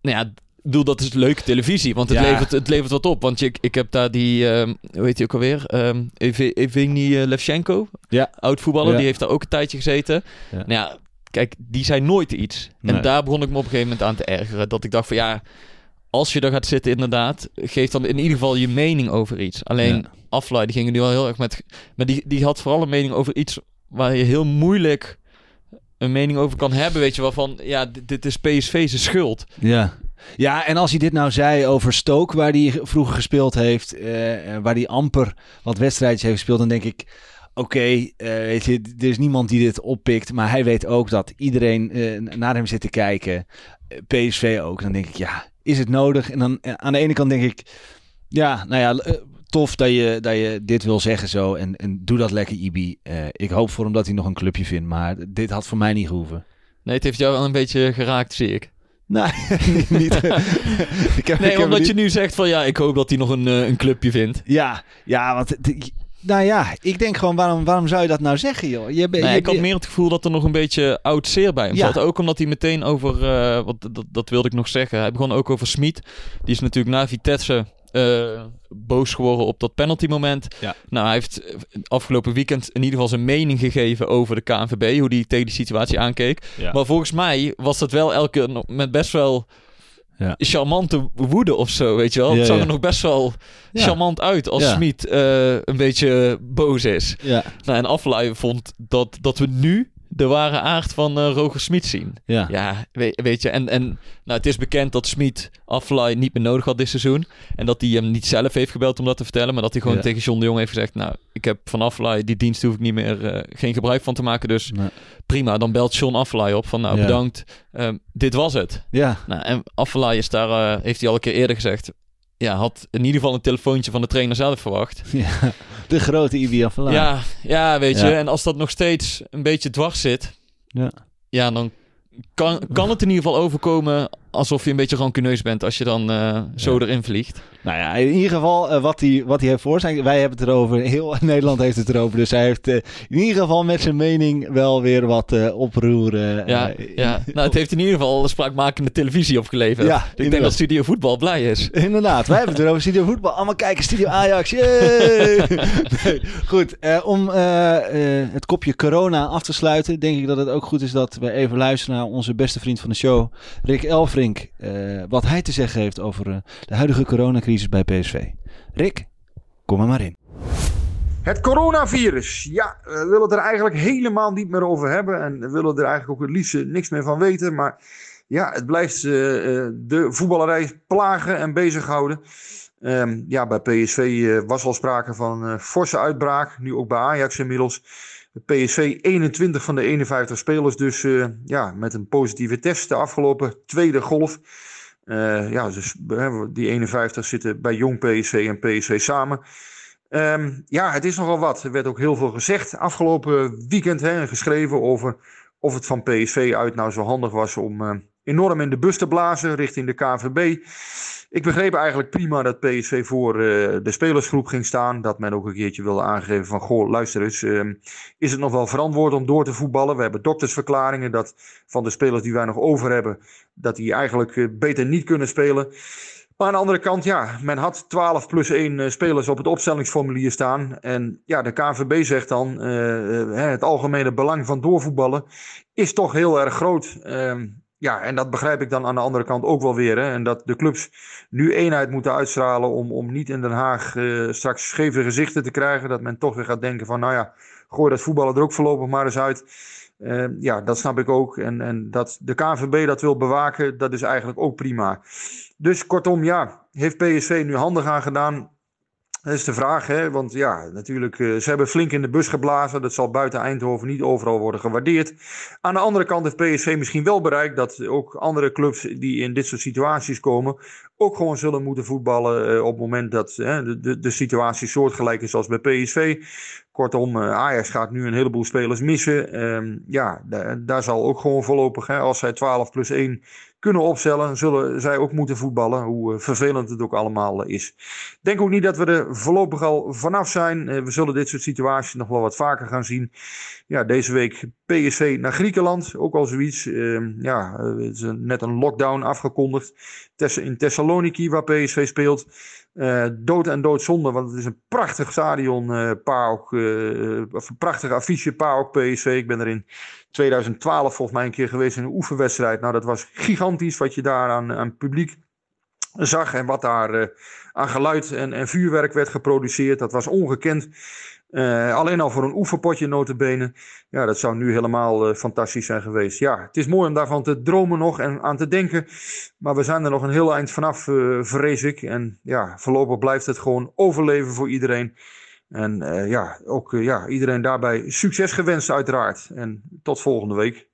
[0.01, 0.33] nou ja,
[0.71, 2.31] bedoel, dat is leuke televisie, want het, Ja.
[2.31, 3.23] levert, het levert wat op.
[3.23, 5.65] Want je, ik heb daar die, ehm, hoe heet die ook alweer?
[6.17, 8.31] Ev- Evgeny eh, Levchenko, Ja.
[8.39, 8.97] oud voetballer, Ja.
[8.97, 10.25] die heeft daar ook een tijdje gezeten.
[10.51, 10.57] Ja.
[10.57, 10.99] Nou ja,
[11.31, 12.69] kijk, die zijn nooit iets.
[12.81, 12.97] Nee.
[12.97, 14.69] En daar begon ik me op een gegeven moment aan te ergeren.
[14.69, 15.43] Dat ik dacht van ja,
[16.11, 19.65] als je daar gaat zitten inderdaad, geef dan in ieder geval je mening over iets.
[19.65, 20.11] Alleen Ja.
[20.29, 21.63] Aflaai, die gingen nu wel heel erg met...
[21.97, 25.19] Maar die, die had vooral een mening over iets waar je heel moeilijk
[25.99, 29.45] een mening over kan hebben, weet je, waarvan, ja, dit, dit is PSV zijn schuld.
[29.61, 29.95] Ja.
[30.37, 34.55] Ja, en als hij dit nou zei over Stoke, waar hij vroeger gespeeld heeft, eh,
[34.55, 37.07] eh, waar hij amper wat wedstrijdjes heeft gespeeld, dan denk ik,
[37.55, 41.33] oké, eh, weet je, er is niemand die dit oppikt, maar hij weet ook dat
[41.37, 41.91] iedereen
[42.39, 43.47] naar hem zit te kijken,
[44.07, 44.83] PSV ook.
[44.83, 46.31] Dan denk ik, ja, is het nodig?
[46.31, 47.63] En dan aan de ene kant denk ik,
[48.29, 49.15] ja, nou ja,
[49.47, 52.99] tof dat je, dat je dit wil zeggen zo en, en doe dat lekker, Ibi.
[53.33, 55.93] Ik hoop voor hem dat hij nog een clubje vindt, maar dit had voor mij
[55.93, 56.45] niet gehoeven.
[56.83, 58.73] Nee, het heeft jou wel een beetje geraakt, zie ik.
[59.07, 59.31] Nee,
[60.01, 60.15] niet.
[61.21, 63.29] ik heb, Nee, omdat niet- je nu zegt van, ja, ik hoop dat hij nog
[63.29, 64.43] een, eh, een clubje vindt.
[64.45, 65.57] Ja, ja, want
[66.21, 68.91] nou ja, ik denk gewoon, waarom, waarom zou je dat nou zeggen, joh?
[68.91, 71.27] Je, bent- Nee, je, ik had meer het gevoel dat er nog een beetje oud
[71.29, 71.93] zeer bij hem Ja.
[71.93, 72.03] zat.
[72.03, 74.99] Ook omdat hij meteen over, eh, wat, dat, dat wilde ik nog zeggen.
[74.99, 76.01] Hij begon ook over Smit.
[76.45, 80.47] Die is natuurlijk na Vitesse eh, boos geworden op dat penalty moment.
[80.61, 80.75] Ja.
[80.89, 84.99] Nou, hij heeft eh, afgelopen weekend in ieder geval zijn mening gegeven over de KNVB.
[84.99, 86.43] Hoe hij tegen die situatie aankeek.
[86.57, 86.73] Ja.
[86.73, 89.47] Maar volgens mij was dat wel elke keer met best wel
[90.19, 90.35] Ja.
[90.39, 92.37] charmante woede of zo, weet je wel.
[92.37, 93.33] Het zag er nog best wel
[93.73, 94.71] charmant uit als.
[94.71, 97.17] Smit eh, een beetje boos is.
[97.65, 101.85] Nou, en Affelay vond dat, dat we nu de ware aard van eh, Roger Smit
[101.87, 102.15] zien.
[102.27, 102.47] ja.
[102.51, 103.49] Ja, weet, weet je.
[103.51, 103.83] En, en
[104.25, 107.25] nou, het is bekend dat Smit Affelay niet meer nodig had dit seizoen.
[107.57, 109.55] En dat hij hem niet zelf heeft gebeld om dat te vertellen.
[109.55, 110.03] Maar dat hij gewoon Ja.
[110.03, 110.95] tegen John de Jong heeft gezegd...
[110.95, 113.25] Nou, ik heb van Affelay die dienst hoef ik niet meer...
[113.27, 114.49] eh, geen gebruik van te maken.
[114.49, 114.89] Dus Nee.
[115.27, 116.81] prima, dan belt John Affelay op van...
[116.81, 117.03] Nou, Ja.
[117.07, 117.45] bedankt.
[117.73, 118.85] Ehm, dit was het.
[118.91, 120.77] Ja, Nou, en Affelay is daar...
[120.77, 121.93] eh, heeft hij al een keer eerder gezegd...
[122.45, 125.03] ja, had in ieder geval een telefoontje van de trainer zelf verwacht.
[125.13, 125.53] Ja,
[125.89, 126.93] de grote Ibi Afellay.
[126.93, 128.07] Ja, ja, weet Ja.
[128.09, 128.15] je.
[128.15, 130.33] En als dat nog steeds een beetje dwars zit,
[130.67, 130.91] Ja.
[131.29, 131.71] ja, dan
[132.35, 135.85] kan, kan het in ieder geval overkomen alsof je een beetje rancuneus bent als je
[135.85, 136.81] dan eh, zo Ja.
[136.81, 137.41] erin vliegt.
[137.63, 140.03] Nou ja, in ieder geval eh, wat hij wat heeft voor zijn.
[140.03, 140.81] Wij hebben het erover.
[140.81, 142.17] Heel Nederland heeft het erover.
[142.19, 142.75] Dus hij heeft eh,
[143.09, 146.47] in ieder geval met zijn mening wel weer wat oproeren.
[146.47, 147.23] Ja, ja.
[147.35, 149.87] Nou, het heeft in ieder geval spraakmakende televisie opgeleverd.
[149.87, 151.69] Ja, ik denk dat Studio Voetbal blij is.
[151.73, 152.81] Inderdaad, wij hebben het erover.
[152.83, 153.33] Studio Voetbal.
[153.33, 154.53] Allemaal kijken, Studio Ajax.
[156.05, 157.29] Nee, goed, om
[158.33, 161.31] het kopje corona af te sluiten, denk ik dat het ook goed is dat we
[161.31, 163.83] even luisteren naar onze beste vriend van de show, Rick
[164.33, 168.25] Eh, wat hij te zeggen heeft over eh, de huidige coronacrisis bij PSV.
[168.73, 169.07] Rick,
[169.65, 170.17] kom er maar in.
[171.23, 172.49] Het coronavirus.
[172.53, 175.23] Ja, we willen het er eigenlijk helemaal niet meer over hebben.
[175.23, 177.55] En we willen er eigenlijk ook het liefst niks meer van weten.
[177.55, 177.79] Maar
[178.27, 182.21] ja, het blijft eh, eh, de voetballerij plagen en bezighouden.
[182.81, 186.59] Ehm, ja, bij PSV eh, was al sprake van eh forse uitbraak.
[186.59, 187.83] Nu ook bij Ajax inmiddels.
[188.41, 193.55] PSV 21 van de 51 spelers dus eh, ja, met een positieve test de afgelopen
[193.67, 194.39] tweede golf.
[195.05, 199.41] Eh, ja, dus eh, die 51 zitten bij jong PSV en PSV samen.
[200.09, 201.63] Ehm, ja, het is nogal wat.
[201.63, 205.17] Er werd ook heel veel gezegd afgelopen weekend hè, en geschreven over
[205.59, 209.09] of het van PSV uit nou zo handig was om enorm in de bus te
[209.09, 210.67] blazen richting de KNVB.
[211.35, 215.01] Ik begreep eigenlijk prima dat PSV voor eh, de spelersgroep ging staan.
[215.01, 217.75] Dat men ook een keertje wilde aangeven van, goh, luister eens, ehm,
[218.19, 219.97] is het nog wel verantwoord om door te voetballen?
[219.97, 221.35] We hebben doktersverklaringen dat
[221.67, 223.19] van de spelers die wij nog over hebben,
[223.55, 225.67] dat die eigenlijk eh, beter niet kunnen spelen.
[226.37, 229.47] Maar aan de andere kant, ja, men had 12 plus 1 eh, spelers op het
[229.47, 230.79] opstellingsformulier staan.
[230.81, 235.25] En ja, de KNVB zegt dan, het algemene belang van doorvoetballen
[235.73, 236.99] is toch heel erg groot.
[237.85, 239.99] Ehm, ja, en dat begrijp ik dan aan de andere kant ook wel weer.
[239.99, 240.13] Hè?
[240.13, 240.91] En dat de clubs
[241.31, 245.51] nu eenheid moeten uitstralen om, om niet in Den Haag eh, straks scheve gezichten te
[245.51, 245.89] krijgen.
[245.89, 247.33] Dat men toch weer gaat denken van, nou ja,
[247.69, 249.45] gooi dat voetballen er ook voorlopig maar eens uit.
[249.99, 251.39] Eh, ja, dat snap ik ook.
[251.39, 255.01] En, en dat de KNVB dat wil bewaken, dat is eigenlijk ook prima.
[255.57, 258.51] Dus kortom, ja, heeft PSV nu handig aan gedaan?
[259.25, 260.11] Dat is de vraag, hè?
[260.11, 262.83] want ja, natuurlijk, eh, ze hebben flink in de bus geblazen.
[262.83, 265.15] Dat zal buiten Eindhoven niet overal worden gewaardeerd.
[265.61, 269.35] Aan de andere kant heeft PSV misschien wel bereikt dat ook andere clubs die in
[269.35, 270.57] dit soort situaties komen,
[270.97, 274.69] ook gewoon zullen moeten voetballen eh, op het moment dat eh, de, de, de situatie
[274.69, 276.23] soortgelijk is als bij PSV.
[276.73, 279.33] Kortom, eh, Ajax gaat nu een heleboel spelers missen.
[279.33, 283.23] Ehm, ja, da- daar zal ook gewoon voorlopig, hè, als zij 12 plus 1
[283.65, 285.83] kunnen opstellen, zullen zij ook moeten voetballen.
[285.83, 287.75] Hoe eh, vervelend het ook allemaal eh, is.
[288.21, 290.69] Denk ook niet dat we er voorlopig al vanaf zijn.
[290.69, 293.13] Eh, we zullen dit soort situaties nog wel wat vaker gaan zien.
[293.67, 296.67] Ja, deze week PSV naar Griekenland, ook al zoiets.
[296.67, 297.57] Ehm, ja,
[298.13, 299.75] net een lockdown afgekondigd.
[300.41, 302.27] In Thessaloniki, waar PSV speelt.
[302.75, 307.57] Eh, dood en doodzonde, want het is een prachtig stadion, eh PAOK, eh, of een
[307.59, 309.07] prachtig affiche PAOK PSV.
[309.07, 309.67] Ik ben er in
[310.11, 312.61] 2012 volgens mij een keer geweest in een oefenwedstrijd.
[312.61, 315.17] Nou, dat was gigantisch wat je daar aan, publiek
[315.93, 317.13] zag en wat daar
[317.53, 319.79] aan geluid en, en vuurwerk werd geproduceerd.
[319.79, 320.69] Dat was ongekend.
[321.31, 323.55] Eh, alleen al voor een oefenpotje notenbenen.
[323.89, 326.19] Ja, dat zou nu helemaal eh, fantastisch zijn geweest.
[326.19, 328.87] Ja, het is mooi om daarvan te dromen nog en aan te denken.
[329.39, 331.83] Maar we zijn er nog een heel eind vanaf, eh, vrees ik.
[331.83, 334.97] En ja, voorlopig blijft het gewoon overleven voor iedereen.
[335.49, 339.31] En ja, ook ja, iedereen daarbij succes gewenst uiteraard.
[339.35, 340.69] En tot volgende week.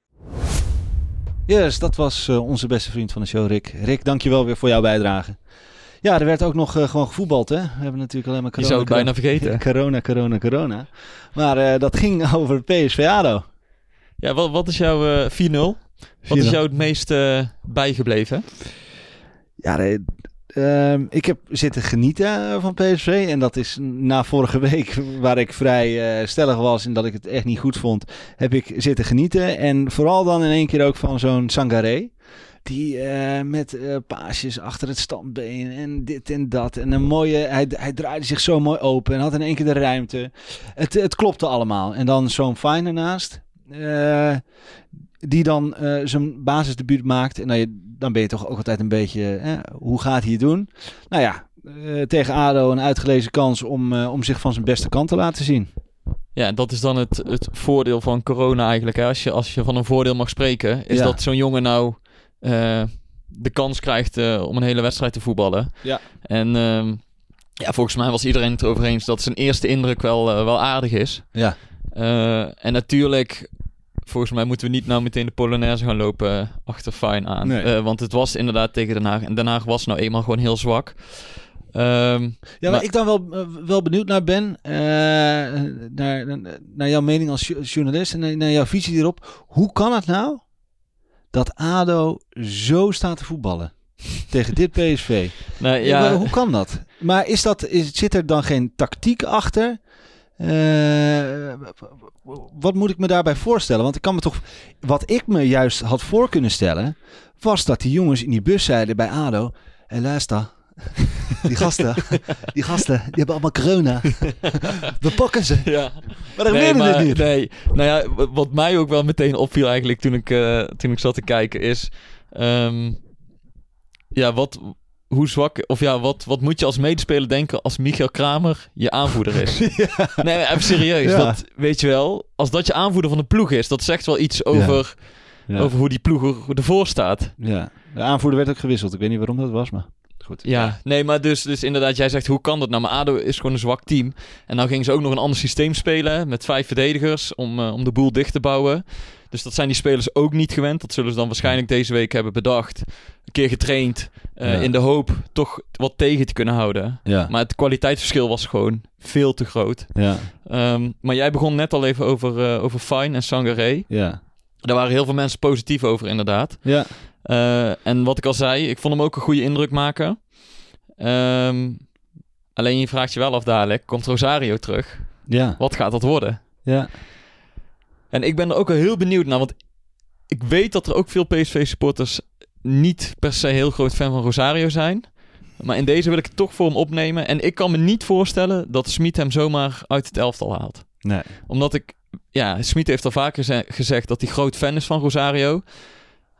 [1.46, 3.74] Yes, dat was onze beste vriend van de show, Rick.
[3.84, 5.36] Rick, dankjewel weer voor jouw bijdrage.
[6.00, 7.56] Ja, er werd ook nog eh, gewoon gevoetbald, hè?
[7.62, 8.68] We hebben natuurlijk alleen maar Je corona.
[8.68, 9.60] zou het bijna corona, vergeten.
[9.72, 10.86] corona, corona, corona.
[11.34, 13.44] Maar eh, dat ging over PSV ADO.
[14.16, 15.54] Ja, wat, wat is jouw eh 4-0?
[16.28, 18.44] Wat is jou het meest eh, bijgebleven?
[19.54, 20.04] Ja, de-
[20.46, 23.26] ehm, ik heb zitten genieten eh, van PSV.
[23.28, 27.12] En dat is na vorige week, waar ik vrij eh, stellig was en dat ik
[27.12, 28.04] het echt niet goed vond,
[28.36, 29.58] heb ik zitten genieten.
[29.58, 32.08] En vooral dan in één keer ook van zo'n Sangaré.
[32.62, 36.76] Die eh, met eh, paasjes achter het standbeen en dit en dat.
[36.76, 39.64] En een mooie, hij, hij draaide zich zo mooi open en had in één keer
[39.64, 40.30] de ruimte.
[40.74, 41.94] Het, het klopte allemaal.
[41.94, 43.40] En dan zo'n fine ernaast.
[43.70, 44.36] eh,
[45.18, 47.40] die dan eh, zijn basisdebuut maakt.
[47.40, 49.40] En dan, je, dan ben je toch ook altijd een beetje,
[49.78, 50.68] hoe gaat hij het doen?
[51.08, 51.48] Nou ja,
[52.06, 55.68] tegen ADO een uitgelezen kans om, om zich van zijn beste kant te laten zien.
[56.32, 58.96] Ja, dat is dan het, het voordeel van corona eigenlijk.
[58.96, 59.04] Hè?
[59.06, 61.04] Als, je, als je van een voordeel mag spreken, is Ja.
[61.04, 61.94] dat zo'n jongen nou
[62.40, 62.82] eh,
[63.26, 65.72] de kans krijgt eh, om een hele wedstrijd te voetballen.
[65.82, 66.00] Ja.
[66.22, 66.94] En ehm,
[67.52, 70.60] ja, volgens mij was iedereen het erover eens dat zijn eerste indruk wel, eh, wel
[70.60, 71.22] aardig is.
[71.32, 71.56] Ja.
[72.54, 73.48] En natuurlijk,
[74.04, 77.48] volgens mij moeten we niet nou meteen de Polonaise gaan lopen achter Fine aan.
[77.48, 77.80] Nee.
[77.80, 79.22] Want het was inderdaad tegen Den Haag.
[79.22, 80.94] En Den Haag was nou eenmaal gewoon heel zwak.
[81.72, 84.56] Ehm, Ja, waar Maar- ik dan wel, wel benieuwd naar ben,
[85.94, 86.38] naar,
[86.76, 89.44] naar, jouw mening als jo- journalist en naar jouw visie hierop.
[89.48, 90.38] Hoe kan het nou
[91.30, 93.72] dat ADO zo staat te voetballen
[94.30, 95.30] tegen dit PSV?
[95.58, 96.16] nou, Ja.
[96.16, 96.80] Hoe kan dat?
[96.98, 99.80] Maar is dat, is, zit er dan geen tactiek achter?
[100.36, 101.52] Eh,
[102.60, 103.82] wat moet ik me daarbij voorstellen?
[103.82, 104.40] Want ik kan me toch,
[104.80, 106.96] wat ik me juist had voor kunnen stellen,
[107.40, 109.50] was dat die jongens in die bus zeiden bij ADO,
[109.86, 110.50] hé luister,
[111.42, 111.94] die gasten,
[112.52, 114.00] die gasten, die hebben allemaal corona.
[115.00, 115.58] We pakken ze.
[115.64, 115.90] ja.
[116.36, 117.16] Maar dat nee, maar, niet.
[117.16, 120.98] Nee, nou ja, wat mij ook wel meteen opviel eigenlijk toen ik, eh, toen ik
[120.98, 121.90] zat te kijken is...
[122.30, 122.92] ehm,
[124.08, 124.60] ja, wat,
[125.06, 125.64] hoe zwak...
[125.66, 129.58] Of ja, wat, wat moet je als medespeler denken als Michael Kramer je aanvoerder is?
[130.22, 131.10] Nee, even serieus.
[131.10, 131.16] Ja.
[131.16, 134.18] Dat, weet je wel, als dat je aanvoerder van de ploeg is, dat zegt wel
[134.18, 134.94] iets over,
[135.46, 135.58] Ja.
[135.58, 137.34] over hoe die ploeg er- ervoor staat.
[137.36, 137.70] Ja.
[137.94, 138.94] De aanvoerder werd ook gewisseld.
[138.94, 139.86] Ik weet niet waarom dat was, maar
[140.30, 140.40] goed.
[140.50, 142.82] Ja, nee, maar dus, dus inderdaad, jij zegt hoe kan dat nou?
[142.82, 144.12] Maar ADO is gewoon een zwak team.
[144.46, 147.72] En nou gingen ze ook nog een ander systeem spelen met vijf verdedigers om, eh,
[147.72, 148.84] om de boel dicht te bouwen.
[149.30, 150.80] Dus dat zijn die spelers ook niet gewend.
[150.80, 152.78] Dat zullen ze dan waarschijnlijk deze week hebben bedacht.
[153.24, 154.60] Een keer getraind eh, Ja.
[154.60, 157.00] in de hoop toch wat tegen te kunnen houden.
[157.04, 157.26] Ja.
[157.30, 159.86] Maar het kwaliteitsverschil was gewoon veel te groot.
[159.94, 160.18] Ja.
[160.48, 163.82] Ehm, maar jij begon net al even over, eh over Fine en Sangaré.
[163.88, 164.20] Ja.
[164.60, 166.58] Daar waren heel veel mensen positief over inderdaad.
[166.62, 166.84] Ja.
[167.22, 170.18] Eh, en wat ik al zei, ik vond hem ook een goede indruk maken.
[170.96, 171.70] Ehm,
[172.52, 175.00] alleen je vraagt je wel af dadelijk, komt Rosario terug?
[175.26, 175.54] Ja.
[175.58, 176.40] Wat gaat dat worden?
[176.62, 176.88] Ja.
[178.08, 179.54] En ik ben er ook wel heel benieuwd naar, want
[180.26, 182.20] ik weet dat er ook veel PSV-supporters
[182.62, 185.04] niet per se heel groot fan van Rosario zijn.
[185.62, 187.26] Maar in deze wil ik het toch voor hem opnemen.
[187.28, 190.84] En ik kan me niet voorstellen dat Smit hem zomaar uit het elftal haalt.
[191.00, 191.20] Nee.
[191.46, 191.92] Omdat ik...
[192.30, 195.62] Ja, Smit heeft al vaker ze- gezegd dat hij groot fan is van Rosario.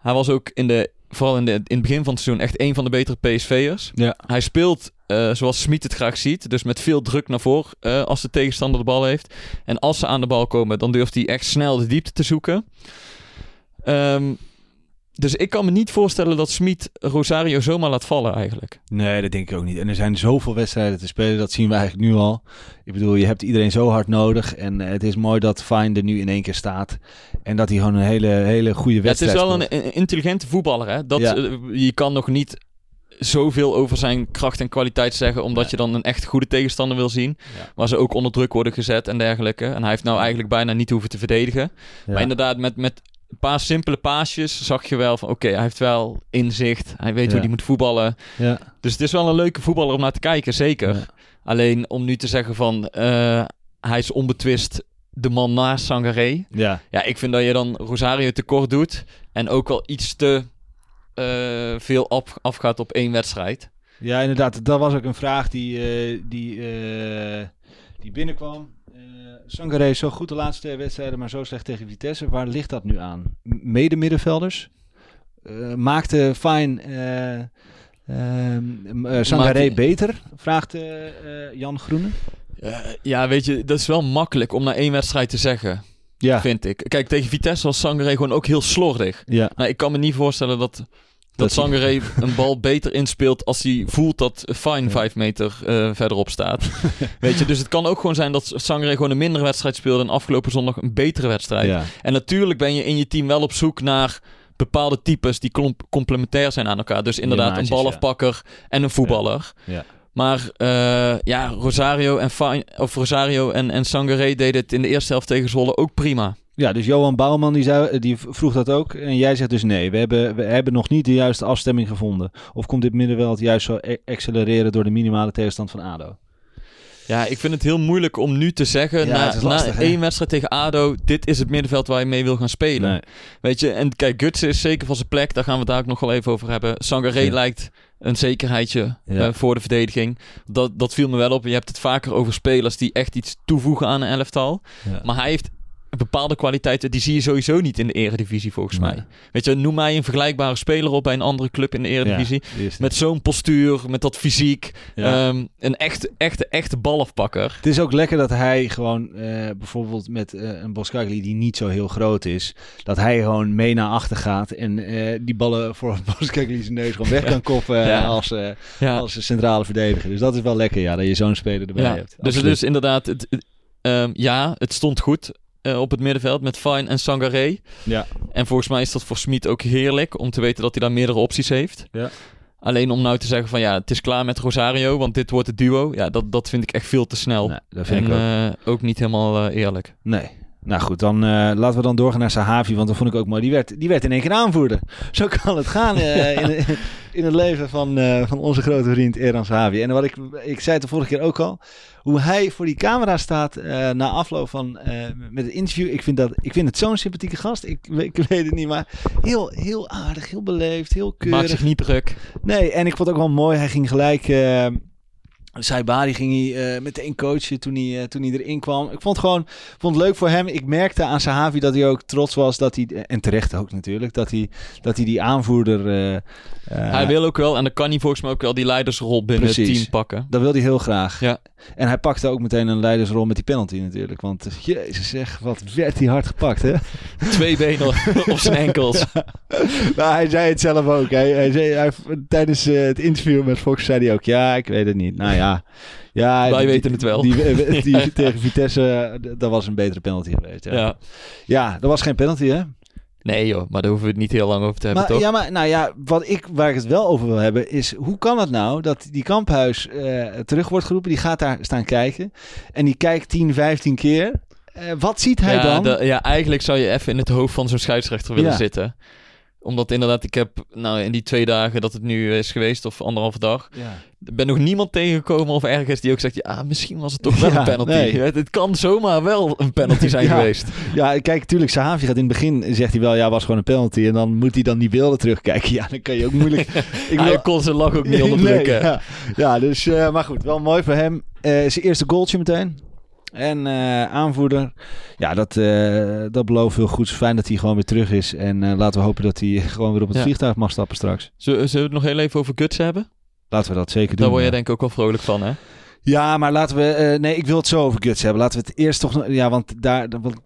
[0.00, 2.60] Hij was ook in de, vooral in, de, in het begin van het seizoen echt
[2.60, 3.90] een van de betere PSV'ers.
[3.94, 4.16] Ja.
[4.26, 6.50] Hij speelt eh, zoals Smit het graag ziet.
[6.50, 9.34] Dus met veel druk naar voren eh, als de tegenstander de bal heeft.
[9.64, 12.22] En als ze aan de bal komen, dan durft hij echt snel de diepte te
[12.22, 12.64] zoeken.
[13.84, 14.32] Ehm,
[15.12, 18.80] dus ik kan me niet voorstellen dat Smit Rosario zomaar laat vallen eigenlijk.
[18.86, 19.78] Nee, dat denk ik ook niet.
[19.78, 22.42] En er zijn zoveel wedstrijden te spelen, dat zien we eigenlijk nu al.
[22.84, 24.54] Ik bedoel, je hebt iedereen zo hard nodig.
[24.54, 26.98] En eh, het is mooi dat er nu in één keer staat.
[27.42, 29.84] En dat hij gewoon een hele, hele goede Ja, het is wedstrijd wel een, speelt.
[29.84, 30.88] een intelligente voetballer.
[30.88, 31.06] Hè?
[31.06, 31.36] Dat, Ja.
[31.36, 32.56] eh, je kan nog niet
[33.18, 37.08] zoveel over zijn kracht en kwaliteit zeggen, omdat je dan een echt goede tegenstander wil
[37.08, 37.36] zien.
[37.58, 37.72] Ja.
[37.74, 39.66] Waar ze ook onder druk worden gezet en dergelijke.
[39.66, 41.70] En hij heeft nou eigenlijk bijna niet hoeven te verdedigen.
[42.06, 42.12] Ja.
[42.12, 45.78] Maar inderdaad, met, met een paar simpele paasjes zag je wel van oké, hij heeft
[45.78, 46.94] wel inzicht.
[46.96, 47.30] Hij weet Ja.
[47.30, 48.16] hoe hij moet voetballen.
[48.36, 48.58] Ja.
[48.80, 50.94] Dus het is wel een leuke voetballer om naar te kijken, zeker.
[50.94, 51.04] Ja.
[51.44, 53.44] Alleen om nu te zeggen van eh,
[53.80, 56.44] hij is onbetwist de man naast Sangaré.
[56.50, 56.80] Ja.
[56.90, 59.04] Ja, ik vind dat je dan Rosario tekort doet.
[59.32, 60.44] En ook wel iets te
[61.14, 63.70] eh, veel af, afgaat op één wedstrijd.
[63.98, 64.64] ja, inderdaad.
[64.64, 66.60] Dat was ook een vraag die, eh, die,
[68.00, 68.70] die binnenkwam.
[69.00, 69.06] Eh
[69.46, 72.28] Sangaré zo goed de laatste wedstrijden, maar zo slecht tegen Vitesse.
[72.28, 73.22] Waar ligt dat nu aan?
[73.42, 74.70] Mede middenvelders?
[75.42, 76.32] Eh, maakte
[78.06, 80.22] ehm, eh, Sangaré beter?
[80.36, 80.76] Vraagt
[81.54, 82.08] Jan Groene.
[83.02, 85.82] Ja, weet je, dat is wel makkelijk om na één wedstrijd te zeggen,
[86.18, 86.40] Ja.
[86.40, 86.84] vind ik.
[86.88, 89.22] Kijk, tegen Vitesse was Sangaré gewoon ook heel slordig.
[89.26, 89.50] Ja.
[89.54, 90.84] Nou, ik kan me niet voorstellen dat,
[91.40, 94.90] dat, Sangaré een bal beter inspeelt als hij voelt dat Fine Ja.
[94.90, 96.70] vijf meter eh, verderop staat.
[97.20, 100.02] weet je, dus het kan ook gewoon zijn dat Sangaré gewoon een mindere wedstrijd speelde
[100.02, 101.66] en afgelopen zondag een betere wedstrijd.
[101.66, 101.84] Ja.
[102.02, 104.20] En natuurlijk ben je in je team wel op zoek naar
[104.56, 105.52] bepaalde types die
[105.90, 107.02] complementair zijn aan elkaar.
[107.02, 109.52] Dus inderdaad maatjes, een balafpakker en een voetballer.
[109.64, 109.84] Ja.
[110.12, 114.88] Maar eh, ja, Rosario en, Fine, of Rosario en, en Sangaré deden het in de
[114.88, 116.36] eerste helft tegen Zwolle ook prima.
[116.60, 118.94] Ja, dus Johan Bouwman die, die vroeg dat ook.
[118.94, 122.30] En jij zegt dus nee, we hebben, we hebben nog niet de juiste afstemming gevonden.
[122.52, 126.16] Of komt dit middenveld juist zo e- accelereren door de minimale tegenstand van ADO?
[127.06, 130.30] Ja, ik vind het heel moeilijk om nu te zeggen, Ja, na, lastig, één wedstrijd
[130.30, 132.90] tegen ADO, dit is het middenveld waar je mee wil gaan spelen.
[132.90, 133.00] Nee.
[133.40, 135.78] Weet je, en kijk, Gutsen is zeker van zijn plek, daar gaan we het daar
[135.78, 136.74] ook nog wel even over hebben.
[136.78, 137.32] Sangaré Ja.
[137.32, 139.26] lijkt een zekerheidje Ja.
[139.26, 140.18] eh, voor de verdediging.
[140.46, 141.44] Dat, dat viel me wel op.
[141.44, 144.62] Je hebt het vaker over spelers die echt iets toevoegen aan een elftal.
[145.02, 145.50] Maar hij heeft
[145.98, 148.90] bepaalde kwaliteiten, die zie je sowieso niet in de eredivisie volgens Nee.
[148.94, 149.04] mij.
[149.32, 152.42] Weet je, noem mij een vergelijkbare speler op bij een andere club in de eredivisie.
[152.58, 152.68] Ja.
[152.78, 154.70] Met zo'n postuur, met dat fysiek.
[154.94, 155.28] Ja.
[155.28, 157.52] Ehm, een echte, echte, echte balafpakker.
[157.56, 161.56] Het is ook lekker dat hij gewoon, eh, bijvoorbeeld met eh, een Boskagli die niet
[161.56, 165.74] zo heel groot is, dat hij gewoon mee naar achter gaat en eh, die ballen
[165.74, 168.32] voor Boskagli zijn neus gewoon weg kan koppen als,
[168.80, 170.10] als centrale verdediger.
[170.10, 172.08] Dus dat is wel lekker, ja, dat je zo'n speler erbij hebt.
[172.10, 172.44] dus, Absoluut.
[172.50, 173.44] dus inderdaad, het, het-
[173.80, 175.30] ehm, ja, het stond goed
[175.62, 177.56] eh, op het middenveld met Fine en Sangaré.
[177.82, 178.06] Ja.
[178.32, 180.92] En volgens mij is dat voor Smit ook heerlijk om te weten dat hij daar
[180.96, 181.84] meerdere opties heeft.
[181.92, 182.10] Ja.
[182.60, 185.46] Alleen om nou te zeggen van ja, het is klaar met Rosario, want dit wordt
[185.46, 185.92] het duo.
[185.94, 187.48] Ja, dat, dat vind ik echt veel te snel.
[187.48, 188.54] Nee, dat vind en ik ook.
[188.56, 189.94] eh, ook niet helemaal eh, eerlijk.
[190.02, 190.30] Nee.
[190.64, 193.26] Nou goed, dan eh, laten we dan doorgaan naar Sahavi, want dat vond ik ook
[193.26, 193.42] mooi.
[193.42, 194.80] Die werd, die werd in één keer aanvoerder.
[195.10, 196.64] Zo kan het gaan eh, in,
[197.12, 199.82] in het leven van, eh, van onze grote vriend Eran Sahavi.
[199.82, 201.60] En wat ik, ik zei het de vorige keer ook al,
[201.96, 203.54] hoe hij voor die camera staat
[203.92, 204.78] na afloop van
[205.30, 205.92] met het interview.
[205.92, 207.64] Ik vind, dat, ik vind het zo'n sympathieke gast.
[207.64, 208.88] Ik, ik weet het niet, maar
[209.20, 211.40] heel, heel aardig, heel beleefd, heel keurig.
[211.40, 212.16] Maakt zich niet druk.
[212.42, 213.58] Nee, en ik vond het ook wel mooi.
[213.58, 214.26] Hij ging gelijk.
[215.52, 218.84] Eh Saibari ging hij eh, meteen coachen toen hij, eh, toen hij erin kwam.
[218.84, 219.46] Ik vond het gewoon
[219.78, 220.46] vond het leuk voor hem.
[220.46, 224.12] Ik merkte aan Sahavi dat hij ook trots was dat hij, en terecht ook natuurlijk,
[224.12, 224.48] dat hij,
[224.80, 225.88] dat hij die aanvoerder.
[225.88, 226.20] eh,
[226.70, 229.24] eh, hij wil ook wel, en dan kan hij volgens mij ook wel die leidersrol
[229.24, 230.26] binnen het team pakken.
[230.30, 231.20] Dat wil hij heel graag.
[231.20, 231.38] Ja.
[231.76, 234.20] En hij pakte ook meteen een leidersrol met die penalty natuurlijk.
[234.20, 236.72] Want eh, jezus zeg, wat werd hij hard gepakt hè.
[237.30, 237.86] Twee benen
[238.26, 239.04] op zijn enkels.
[239.96, 241.10] nou, hij zei het zelf ook.
[241.10, 241.90] Hij, hij zei, hij,
[242.28, 245.16] tijdens eh, het interview met Fox zei hij ook, ja, ik weet het niet.
[245.16, 245.39] Nou ja,
[246.12, 247.22] ja Wij die- weten het wel.
[247.22, 250.64] Die, die, die tegen Vitesse, dat was een betere penalty geweest.
[250.64, 250.96] Ja, Ja.
[251.46, 251.72] ja.
[251.80, 252.60] dat was geen penalty hè.
[253.22, 255.22] Nee joh, maar daar hoeven we het niet heel lang over te hebben, Maar, toch?
[255.22, 258.18] ja, maar nou ja, wat ik, waar ik het wel over wil hebben is, hoe
[258.18, 261.10] kan het nou dat die kamphuis eh, terug wordt geroepen?
[261.10, 262.32] Die gaat daar staan kijken
[262.72, 264.32] en die kijkt 10, 15 keer.
[264.72, 265.82] Eh, wat ziet hij ja, dan?
[265.82, 268.56] de- ja, eigenlijk zou je even in het hoofd van zo'n scheidsrechter willen Ja.
[268.56, 268.94] zitten.
[269.62, 273.00] Omdat inderdaad, ik heb nou in die twee dagen dat het nu is geweest, of
[273.02, 273.98] anderhalve dag, Ja.
[274.18, 277.50] ben nog niemand tegengekomen of ergens die ook zegt, ja, misschien was het toch wel
[277.52, 277.90] Ja, een penalty.
[277.92, 278.18] nee.
[278.18, 280.36] Het, het kan zomaar wel een penalty zijn Ja.
[280.36, 280.68] geweest.
[280.94, 283.62] Ja, kijk, natuurlijk, Sahavi gaat in het begin, zegt hij wel, ja, was gewoon een
[283.62, 284.06] penalty.
[284.06, 285.72] En dan moet hij dan die beelden terugkijken.
[285.78, 286.68] Ja, dan kan je ook moeilijk...
[287.10, 288.82] ik Hij wil- kon zijn lach ook niet onderdrukken.
[288.82, 289.00] ja.
[289.36, 291.22] ja, dus, eh, maar goed, wel mooi voor hem.
[291.40, 292.78] Eh, zijn eerste goaltje meteen.
[293.32, 294.72] En eh, aanvoerder,
[295.16, 297.10] ja, dat, eh, dat belooft heel goed.
[297.10, 298.34] Fijn dat hij gewoon weer terug is.
[298.34, 300.22] En eh, laten we hopen dat hij gewoon weer op het Ja.
[300.22, 301.32] vliegtuig mag stappen straks.
[301.36, 303.08] Zullen, zullen we het nog heel even over guts hebben?
[303.48, 304.16] Laten we dat zeker doen.
[304.18, 304.54] Daar word je ja.
[304.54, 305.52] denk ik ook wel vrolijk van, hè?
[306.02, 307.16] Ja, maar laten we.
[307.20, 308.40] nee, ik wil het zo over Guts hebben.
[308.42, 309.14] Laten we het eerst toch.
[309.14, 310.36] nog- Ja, want daar, daar- want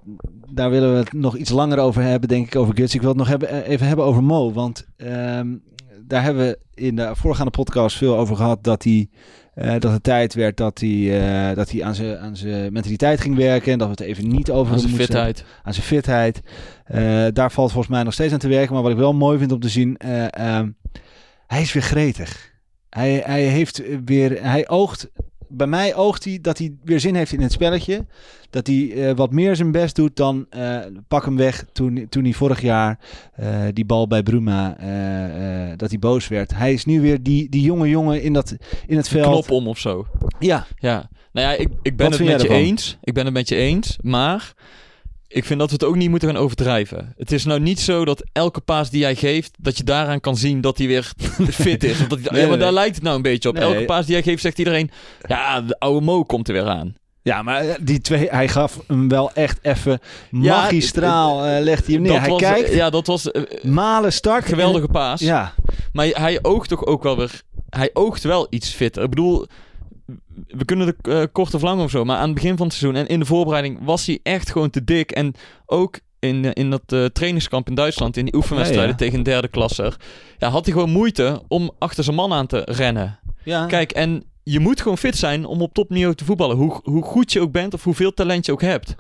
[0.53, 2.95] daar willen we het nog iets langer over hebben, denk ik, over Guts.
[2.95, 4.53] Ik wil het nog hebben, even hebben over Mo.
[4.53, 5.55] Want ehm,
[6.07, 9.09] daar hebben we in de voorgaande podcast veel over gehad dat hij.
[9.55, 13.21] Eh, dat het tijd werd dat hij, eh, dat hij aan zijn aan zijn mentaliteit
[13.21, 13.73] ging werken.
[13.73, 15.45] En dat we het even niet over Aan zijn moesten fitheid.
[15.63, 16.41] aan zijn fitheid.
[16.85, 18.73] Eh, daar valt volgens mij nog steeds aan te werken.
[18.75, 20.71] Maar wat ik wel mooi vind om te zien, eh, ehm,
[21.47, 22.53] hij is weer gretig.
[22.91, 25.11] Hij, hij heeft weer, hij oogt,
[25.49, 28.07] bij mij oogt hij dat hij weer zin heeft in het spelletje.
[28.51, 30.79] Dat hij eh, wat meer zijn best doet dan eh,
[31.09, 32.99] pak hem weg toen, toen hij vorig jaar
[33.33, 34.69] eh, die bal bij Bruma,
[35.77, 36.55] dat hij boos werd.
[36.55, 39.27] Hij is nu weer die, die jonge jongen in, dat, in het veld.
[39.27, 40.07] Knop om of zo.
[40.39, 42.63] Ja, Ja, nou ja, ik, ik ben Wat het met je ervan?
[42.63, 42.99] eens.
[43.03, 44.55] Ik ben het met je eens, maar
[45.35, 47.13] ik vind dat we het ook niet moeten gaan overdrijven.
[47.17, 50.37] Het is nou niet zo dat elke paas die jij geeft, dat je daaraan kan
[50.37, 51.13] zien dat hij weer
[51.51, 51.99] fit is.
[52.09, 52.65] Dat hij, Nee, ja, maar nee.
[52.65, 53.55] daar lijkt het nou een beetje op.
[53.55, 53.65] Nee.
[53.65, 54.91] Elke paas die jij geeft, zegt iedereen,
[55.27, 56.95] ja, de oude Mo komt er weer aan.
[57.23, 61.95] Ja, maar eh, die twee, hij gaf hem wel echt even magistraal, eh legt hij
[61.95, 62.13] hem neer.
[62.13, 64.45] Dat hij was, kijkt, Ja, dat was eh, malen start.
[64.45, 65.21] geweldige paas.
[65.21, 65.53] Ja,
[65.93, 67.43] Maar hij oogt toch ook wel weer...
[67.69, 69.03] Hij oogt wel iets fitter.
[69.03, 69.47] Ik bedoel,
[70.47, 72.05] we kunnen er eh, kort of lang of zo...
[72.05, 73.79] maar aan het begin van het seizoen en in de voorbereiding...
[73.83, 75.11] was hij echt gewoon te dik.
[75.11, 75.35] En
[75.67, 78.17] ook in, eh, in dat eh, trainingskamp in Duitsland...
[78.17, 79.05] in die oefenwedstrijden Ja, ja.
[79.05, 79.97] tegen een derde klasser...
[80.39, 83.19] Ja, had hij gewoon moeite om achter zijn man aan te rennen.
[83.45, 83.67] ja.
[83.67, 86.57] Kijk, en je moet gewoon fit zijn om op topniveau te voetballen.
[86.57, 88.95] Hoe, hoe goed je ook bent of hoeveel talent je ook hebt.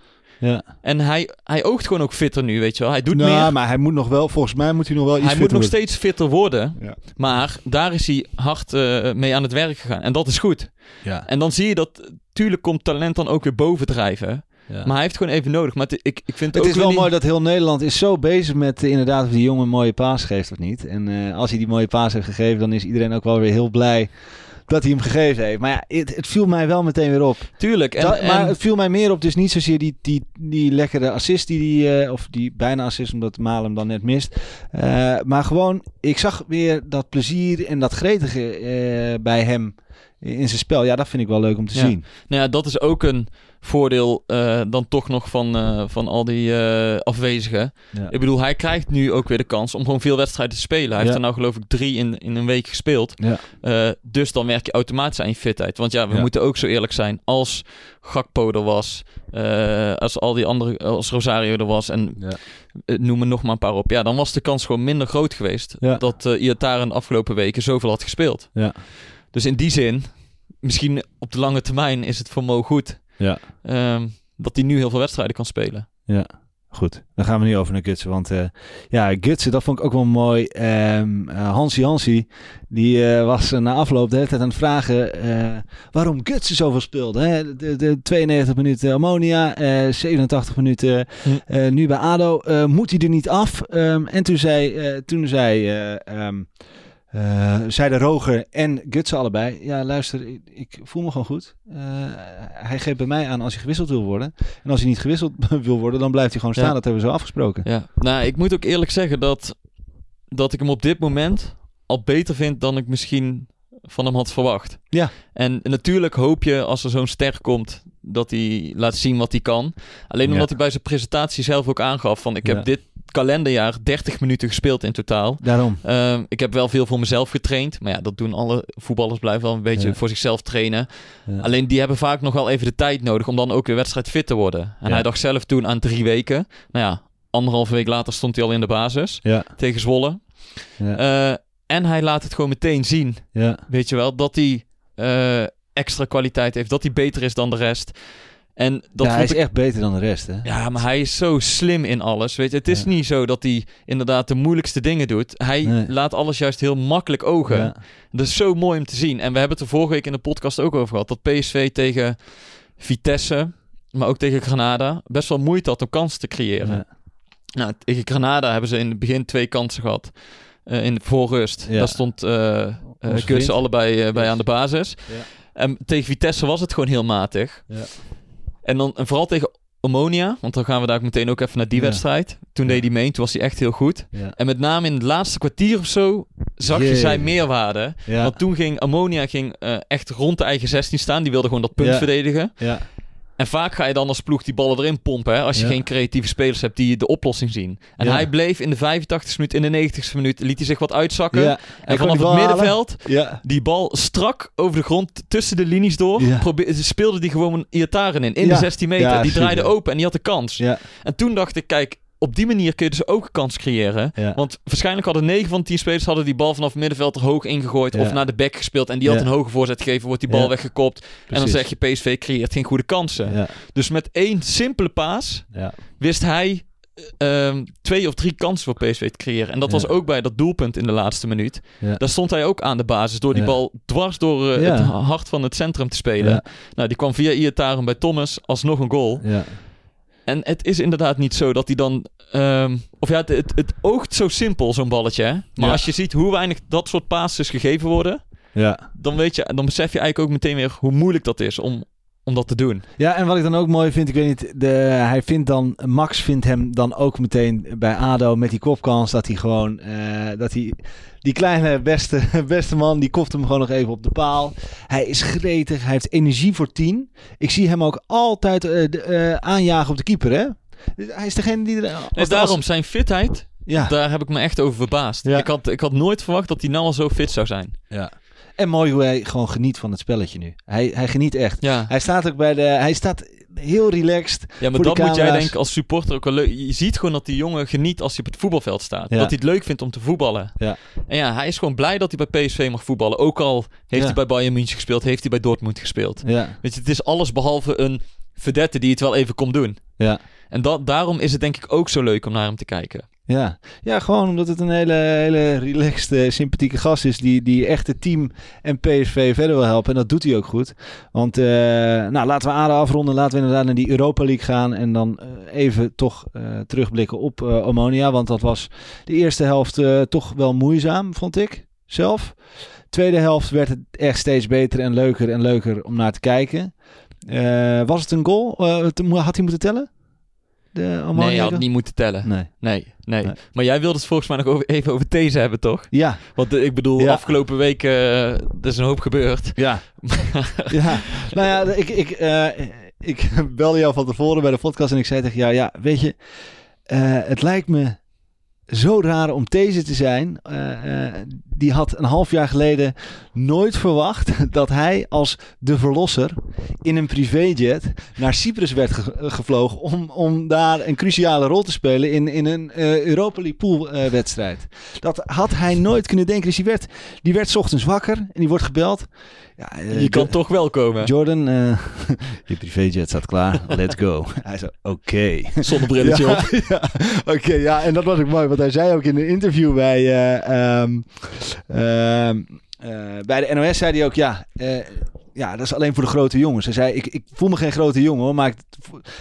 [0.44, 0.62] Ja.
[0.80, 2.92] En hij, hij oogt gewoon ook fitter nu, weet je wel.
[2.92, 3.52] Hij doet Nou, meer.
[3.52, 5.60] maar hij moet nog wel, volgens mij moet hij nog wel iets Hij moet nog
[5.60, 5.68] worden.
[5.78, 6.76] steeds fitter worden.
[6.80, 6.94] Ja.
[7.16, 10.02] Maar daar is hij hard eh, mee aan het werk gegaan.
[10.02, 10.70] En dat is goed.
[11.04, 12.10] Ja, En dan zie je dat...
[12.32, 14.44] Tuurlijk komt talent dan ook weer bovendrijven.
[14.66, 14.82] ja.
[14.84, 15.74] Maar hij heeft gewoon even nodig.
[15.74, 18.18] Maar het- ik, ik vind het, het is wel mooi dat heel Nederland is zo
[18.18, 20.86] bezig met eh, inderdaad of die jongen een mooie paas geeft of niet.
[20.86, 23.52] En eh, als hij die mooie paas heeft gegeven, dan is iedereen ook wel weer
[23.52, 24.08] heel blij
[24.66, 25.60] dat hij hem gegeven heeft.
[25.60, 27.36] Maar ja, het, het viel mij wel meteen weer op.
[27.56, 27.94] Tuurlijk.
[27.94, 30.70] En, Dat- maar en- het viel mij meer op, dus niet zozeer die, die, die
[30.72, 34.36] lekkere assist die die, eh, of die bijna assist, omdat Malen hem dan net mist.
[34.70, 39.74] Eh, maar gewoon, ik zag weer dat plezier en dat gretige eh, bij hem
[40.24, 40.84] in zijn spel.
[40.84, 41.80] Ja, dat vind ik wel leuk om te Ja.
[41.86, 42.04] zien.
[42.28, 43.28] Nou ja, dat is ook een
[43.60, 47.72] voordeel eh, dan toch nog van, eh, van al die eh, afwezigen.
[47.92, 48.10] Ja.
[48.10, 50.90] Ik bedoel, hij krijgt nu ook weer de kans om gewoon veel wedstrijden te spelen.
[50.90, 53.12] Hij heeft er nou geloof ik drie in, in een week gespeeld.
[53.14, 53.94] Ja.
[54.02, 55.78] Dus dan werk je automatisch aan je fitheid.
[55.78, 57.20] Want ja, we moeten ook zo eerlijk zijn.
[57.24, 57.62] Als
[58.00, 59.02] Gakpo er was,
[59.98, 62.36] als al die andere, als Rosario er was en Ja.
[62.96, 63.90] noem er nog maar een paar op.
[63.90, 65.96] Ja, dan was de kans gewoon minder groot geweest Ja.
[65.96, 68.48] dat uh, Iataren de afgelopen weken zoveel had gespeeld.
[68.52, 68.74] Ja.
[69.30, 70.04] Dus in die zin,
[70.64, 73.38] misschien op de lange termijn is het voor Mo goed Ja.
[73.62, 74.06] ehm,
[74.36, 75.88] dat hij nu heel veel wedstrijden kan spelen.
[76.68, 78.10] Goed, dan gaan we nu over naar Gutsen.
[78.10, 78.44] Want eh,
[78.88, 80.44] ja, Gutsen, dat vond ik ook wel mooi.
[80.44, 82.26] Ehm eh, Hansi Hansi,
[82.68, 85.10] die eh, was na afloop de hele tijd aan het vragen
[85.90, 87.20] waarom Gutsen zoveel speelde.
[87.20, 87.56] Hè?
[87.56, 91.74] De, de 92 minuten Ammonia, eh 87 minuten Hm.
[91.74, 92.40] nu bij ADO.
[92.66, 93.60] Moet hij er niet af?
[93.62, 95.70] Ehm, en toen zei, toen zei,
[97.14, 101.54] eh, eh, zeiden Roger en Gutsen allebei, ja luister, ik, ik voel me gewoon goed.
[101.68, 101.76] Eh,
[102.52, 104.34] hij geeft bij mij aan als hij gewisseld wil worden.
[104.64, 106.66] En als hij niet gewisseld wil worden, dan blijft hij gewoon staan.
[106.68, 106.72] Ja.
[106.74, 107.62] Dat hebben we zo afgesproken.
[107.66, 109.56] Ja, nou, ik moet ook eerlijk zeggen dat,
[110.28, 111.54] dat ik hem op dit moment
[111.86, 113.46] al beter vind dan ik misschien
[113.82, 114.78] van hem had verwacht.
[114.88, 115.10] Ja.
[115.32, 119.40] En natuurlijk hoop je als er zo'n ster komt dat hij laat zien wat hij
[119.40, 119.74] kan.
[120.08, 120.48] Alleen omdat Ja.
[120.48, 122.54] hij bij zijn presentatie zelf ook aangaf van ik Ja.
[122.54, 122.80] heb dit
[123.14, 125.36] kalenderjaar 30 minuten gespeeld in totaal.
[125.40, 125.78] Daarom.
[125.82, 127.80] Ehm, ik heb wel veel voor mezelf getraind.
[127.80, 129.18] Maar ja, dat doen alle voetballers.
[129.18, 129.94] Blijven wel een beetje Ja.
[129.94, 130.86] voor zichzelf trainen.
[131.26, 131.40] Ja.
[131.40, 134.08] Alleen die hebben vaak nog wel even de tijd nodig om dan ook weer wedstrijd
[134.10, 134.60] fit te worden.
[134.80, 134.92] En Ja.
[134.94, 136.46] hij dacht zelf toen aan drie weken.
[136.70, 139.20] Nou ja, anderhalve week later stond hij al in de basis
[139.56, 140.20] tegen Zwolle.
[140.76, 141.36] ja, Eh,
[141.66, 143.58] en hij laat het gewoon meteen zien, ja.
[143.68, 145.42] weet je wel, dat hij eh,
[145.72, 146.70] extra kwaliteit heeft.
[146.70, 147.98] Dat hij beter is dan de rest.
[148.54, 149.36] En dat ja, hij is ik...
[149.36, 150.34] echt beter dan de rest, hè?
[150.42, 152.36] Ja, maar hij is zo slim in alles.
[152.36, 152.88] Weet je, het is Ja.
[152.88, 155.32] niet zo dat hij inderdaad de moeilijkste dingen doet.
[155.44, 155.84] Hij Nee.
[155.88, 157.56] laat alles juist heel makkelijk ogen.
[157.56, 157.76] Ja.
[158.12, 159.20] Dat is zo mooi om te zien.
[159.20, 161.08] En we hebben het er vorige week in de podcast ook over gehad.
[161.08, 162.16] Dat PSV tegen
[162.76, 163.50] Vitesse,
[163.90, 166.86] maar ook tegen Granada, best wel moeite had om kansen te creëren.
[167.52, 170.10] Nou, tegen Granada hebben ze in het begin twee kansen gehad.
[170.64, 171.66] eh, in de voorrust.
[171.70, 171.78] Ja.
[171.78, 172.20] Daar stond
[173.00, 173.50] vriend.
[173.50, 174.94] allebei bij aan de basis.
[174.96, 175.14] Ja.
[175.52, 177.64] En tegen Vitesse was het gewoon heel matig.
[177.68, 177.82] Ja.
[178.64, 179.50] En, dan, en vooral tegen
[179.80, 181.84] Omonia, want dan gaan we daar ook meteen ook even naar die Ja.
[181.86, 182.38] wedstrijd.
[182.52, 182.72] Toen Ja.
[182.72, 184.06] deed hij mee, toen was hij echt heel goed.
[184.10, 184.32] Ja.
[184.34, 187.94] En met name in het laatste kwartier of zo zag je zijn meerwaarde.
[188.06, 191.22] Want toen ging Ammonia ging, eh, echt rond de eigen 16 staan.
[191.22, 191.98] Die wilde gewoon dat punt Ja.
[191.98, 192.52] verdedigen.
[193.36, 195.34] En vaak ga je dan als ploeg die ballen erin pompen.
[195.34, 195.68] Hè, als je Ja.
[195.68, 197.78] geen creatieve spelers hebt die de oplossing zien.
[197.96, 198.12] En Ja.
[198.12, 201.42] hij bleef in de 85e minuut, in de 90e minuut, liet hij zich wat uitzakken.
[201.42, 201.58] Ja.
[201.84, 202.96] En vanaf het middenveld,
[203.42, 206.22] die bal strak over de grond tussen de linies door.
[206.68, 209.22] Speelde die gewoon een Iataren in, in de 16 meter.
[209.22, 210.58] Die draaide open en die had de kans.
[211.02, 214.10] En toen dacht ik, kijk, op die manier kun je dus ook kans creëren.
[214.14, 214.32] Ja.
[214.34, 217.44] Want waarschijnlijk hadden 9 van de 10 spelers hadden die bal vanaf middenveld er hoog
[217.44, 217.94] ingegooid.
[217.94, 218.00] Ja.
[218.00, 218.90] Of naar de back gespeeld.
[218.90, 221.06] En die had een hoge voorzet gegeven, wordt die bal weggekopt.
[221.28, 223.48] En dan zeg je, PSV creëert geen goede kansen.
[223.72, 225.44] Dus met één simpele paas
[225.98, 226.62] wist hij
[227.18, 229.52] eh, ehm, twee of drie kansen voor PSV te creëren.
[229.52, 229.74] En dat Ja.
[229.78, 231.60] was ook bij dat doelpunt in de laatste minuut.
[231.80, 231.94] Ja.
[231.94, 233.48] Daar stond hij ook aan de basis door die Ja.
[233.48, 236.42] bal dwars door eh, het hart van het centrum te spelen.
[236.74, 239.20] Nou, die kwam via Iataren bij Thomas alsnog een goal.
[240.24, 242.04] En het is inderdaad niet zo dat hij dan...
[242.32, 245.22] ehm, of ja, het, het, het oogt zo simpel, zo'n balletje.
[245.24, 245.32] Hè?
[245.32, 245.70] Maar Ja.
[245.70, 248.24] als je ziet hoe weinig dat soort passes gegeven worden...
[248.52, 248.90] Ja.
[248.96, 251.84] Dan, weet je, dan besef je eigenlijk ook meteen weer hoe moeilijk dat is om,
[252.24, 252.82] om dat te doen.
[252.96, 255.72] Ja, en wat ik dan ook mooi vind, ik weet niet, de, hij vindt dan,
[255.84, 260.38] Max vindt hem dan ook meteen bij ADO met die kopkans dat hij gewoon, eh,
[260.38, 260.72] dat hij,
[261.18, 264.52] die kleine beste, beste man, die koft hem gewoon nog even op de paal.
[264.86, 267.10] Hij is gretig, hij heeft energie voor tien.
[267.38, 270.46] Ik zie hem ook altijd eh, de, eh, aanjagen op de keeper, hè?
[271.14, 271.94] Hij is degene die er...
[271.94, 275.24] als- En daarom zijn fitheid, Ja, daar heb ik me echt over verbaasd.
[275.24, 275.38] Ja.
[275.38, 277.72] Ik, had, ik had nooit verwacht dat hij nou al zo fit zou zijn.
[277.88, 278.10] ja.
[278.56, 280.54] En mooi hoe hij gewoon geniet van het spelletje nu.
[280.64, 281.56] Hij, hij geniet echt.
[281.60, 283.22] Ja, Hij staat ook bij de, hij staat
[283.54, 284.44] heel relaxed.
[284.60, 286.48] ja maar dat moet jij denken als supporter ook wel leuk.
[286.48, 289.10] Je ziet gewoon dat die jongen geniet als hij op het voetbalveld staat.
[289.10, 289.16] Ja.
[289.18, 290.52] Dat hij het leuk vindt om te voetballen.
[290.56, 290.76] Ja.
[291.06, 293.18] En ja, hij is gewoon blij dat hij bij PSV mag voetballen.
[293.18, 294.04] Ook al heeft Ja.
[294.04, 296.22] hij bij Bayern München gespeeld, heeft hij bij Dortmund gespeeld.
[296.26, 298.00] Ja, Weet je, het is alles behalve een
[298.34, 299.76] vedette die het wel even komt doen.
[299.96, 300.20] ja.
[300.48, 303.08] En dat, daarom is het denk ik ook zo leuk om naar hem te kijken.
[303.26, 303.58] Ja.
[303.82, 308.00] ja, gewoon omdat het een hele, hele relaxed, sympathieke gast is die, die echt het
[308.00, 308.30] team
[308.62, 309.90] en PSV verder wil helpen.
[309.90, 310.74] En dat doet hij ook goed.
[311.12, 313.14] Want eh, nou, laten we ADO afronden.
[313.14, 314.74] Laten we inderdaad naar die Europa League gaan.
[314.74, 318.12] En dan eh, even toch eh, terugblikken op Omonia.
[318.12, 318.70] Want dat was
[319.04, 322.34] de eerste helft toch wel moeizaam, vond ik zelf.
[322.88, 326.74] Tweede helft werd het echt steeds beter en leuker en leuker om naar te kijken.
[327.86, 328.54] Was het een goal?
[329.20, 329.90] Had hij moeten tellen?
[330.74, 332.28] De nee, je had niet moeten tellen.
[332.28, 332.46] Nee.
[332.60, 333.24] Nee, nee.
[333.24, 333.34] Nee.
[333.52, 335.86] Maar jij wilde het volgens mij nog over, even over deze hebben, toch?
[335.90, 337.12] Ja, Want eh, ik bedoel, Ja.
[337.12, 339.52] afgelopen week eh, er is een hoop gebeurd.
[339.54, 339.80] Ja.
[340.70, 340.98] ja.
[341.30, 342.46] Nou ja, ik, ik, eh,
[342.98, 346.00] ik belde jou van tevoren bij de podcast en ik zei tegen jou, ja, weet
[346.00, 346.14] je,
[347.26, 347.94] het lijkt me
[348.66, 350.38] zo raar om deze te zijn.
[350.42, 351.14] Eh, eh,
[351.56, 352.94] die had een half jaar geleden
[353.32, 356.30] nooit verwacht dat hij als de verlosser
[356.82, 361.72] in een privéjet naar Cyprus werd ge- gevlogen om, om daar een cruciale rol te
[361.72, 364.66] spelen in, in een eh, Europa League pool eh, wedstrijd.
[365.00, 366.46] Dat had hij nooit kunnen denken.
[366.46, 366.86] Dus die werd,
[367.22, 369.06] die werd ochtends wakker en die wordt gebeld.
[369.56, 371.04] Ja, eh, Je kan Jo- toch wel komen.
[371.04, 371.78] Jordan, eh,
[372.46, 373.60] je privéjet staat klaar.
[373.68, 374.24] Let's go.
[374.42, 375.40] Hij zei, oké.
[375.62, 376.38] Zonnebrilletje op.
[376.68, 376.82] Ja,
[377.24, 379.98] oké, ja, en dat was ook mooi, want hij zei ook in een interview bij,
[380.04, 381.00] eh, ehm,
[381.66, 382.42] ehm,
[382.78, 382.90] eh,
[383.26, 384.76] bij de NOS, zei hij ook, ja, eh,
[385.34, 386.64] ja, dat is alleen voor de grote jongens.
[386.64, 388.56] Hij zei, ik, ik voel me geen grote jongen, hoor, maar ik,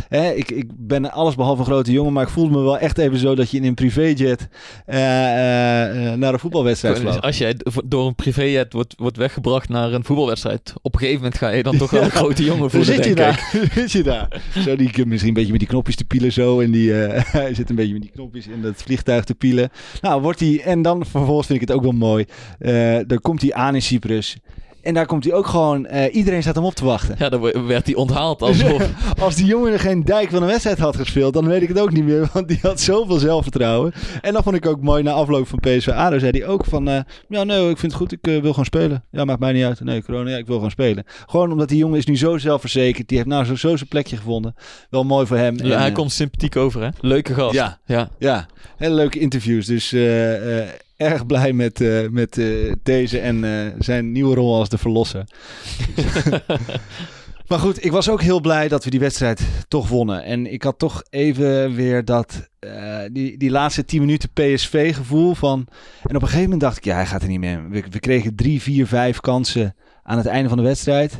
[0.07, 2.97] hè, ik, ik ben alles behalve een grote jongen, maar ik voelde me wel echt
[2.97, 4.47] even zo dat je in een privéjet
[4.85, 7.21] eh, eh, eh, naar een voetbalwedstrijd Dus vloog.
[7.21, 7.55] als jij
[7.85, 11.63] door een privéjet wordt, wordt weggebracht naar een voetbalwedstrijd, op een gegeven moment ga je
[11.63, 13.51] dan toch wel een grote jongen voelen, zit je daar?
[13.75, 14.41] zit je daar?
[14.59, 16.59] Zo, die misschien een beetje met die knopjes te pielen zo.
[16.59, 16.91] En die,
[17.37, 19.69] hij zit een beetje met die knopjes in dat vliegtuig te pielen.
[20.01, 20.61] Nou, wordt hij...
[20.65, 22.25] En dan vervolgens vind ik het ook wel mooi.
[23.07, 24.37] dan komt hij aan in Cyprus.
[24.83, 25.85] En daar komt hij ook gewoon...
[25.85, 27.15] eh, iedereen staat hem op te wachten.
[27.19, 28.89] Ja, dan werd hij onthaald alsof...
[29.21, 31.91] Als die jongen geen dijk van een wedstrijd had gespeeld, dan weet ik het ook
[31.91, 32.29] niet meer.
[32.33, 33.93] Want die had zoveel zelfvertrouwen.
[34.21, 36.19] En dat vond ik ook mooi na afloop van PSV ADO.
[36.19, 38.11] Zei hij ook van, eh, ja nee, ik vind het goed.
[38.11, 39.03] Ik eh, wil gewoon spelen.
[39.11, 39.79] Ja, maakt mij niet uit.
[39.79, 41.03] Nee, corona, ja, ik wil gewoon spelen.
[41.25, 43.07] Gewoon omdat die jongen is nu zo zelfverzekerd.
[43.07, 44.55] Die heeft nou zo, zo zijn plekje gevonden.
[44.89, 45.57] Wel mooi voor hem.
[45.57, 46.89] Ja, En, hij komt sympathiek over, hè?
[46.99, 47.53] Leuke gast.
[47.53, 47.79] Ja.
[47.85, 48.09] ja.
[48.19, 48.45] Ja,
[48.77, 49.65] hele leuke interviews.
[49.65, 50.67] Dus eh, eh,
[51.03, 55.23] erg blij met, eh, met eh, deze en eh, zijn nieuwe rol als de verlosser.
[57.47, 60.23] maar goed, ik was ook heel blij dat we die wedstrijd toch wonnen.
[60.23, 62.49] En ik had toch even weer dat,
[63.11, 65.67] die, die laatste 10 minuten PSV-gevoel van...
[66.03, 67.69] En op een gegeven moment dacht ik, ja, hij gaat er niet meer.
[67.69, 71.13] We, we kregen drie, vier, vijf kansen aan het einde van de wedstrijd.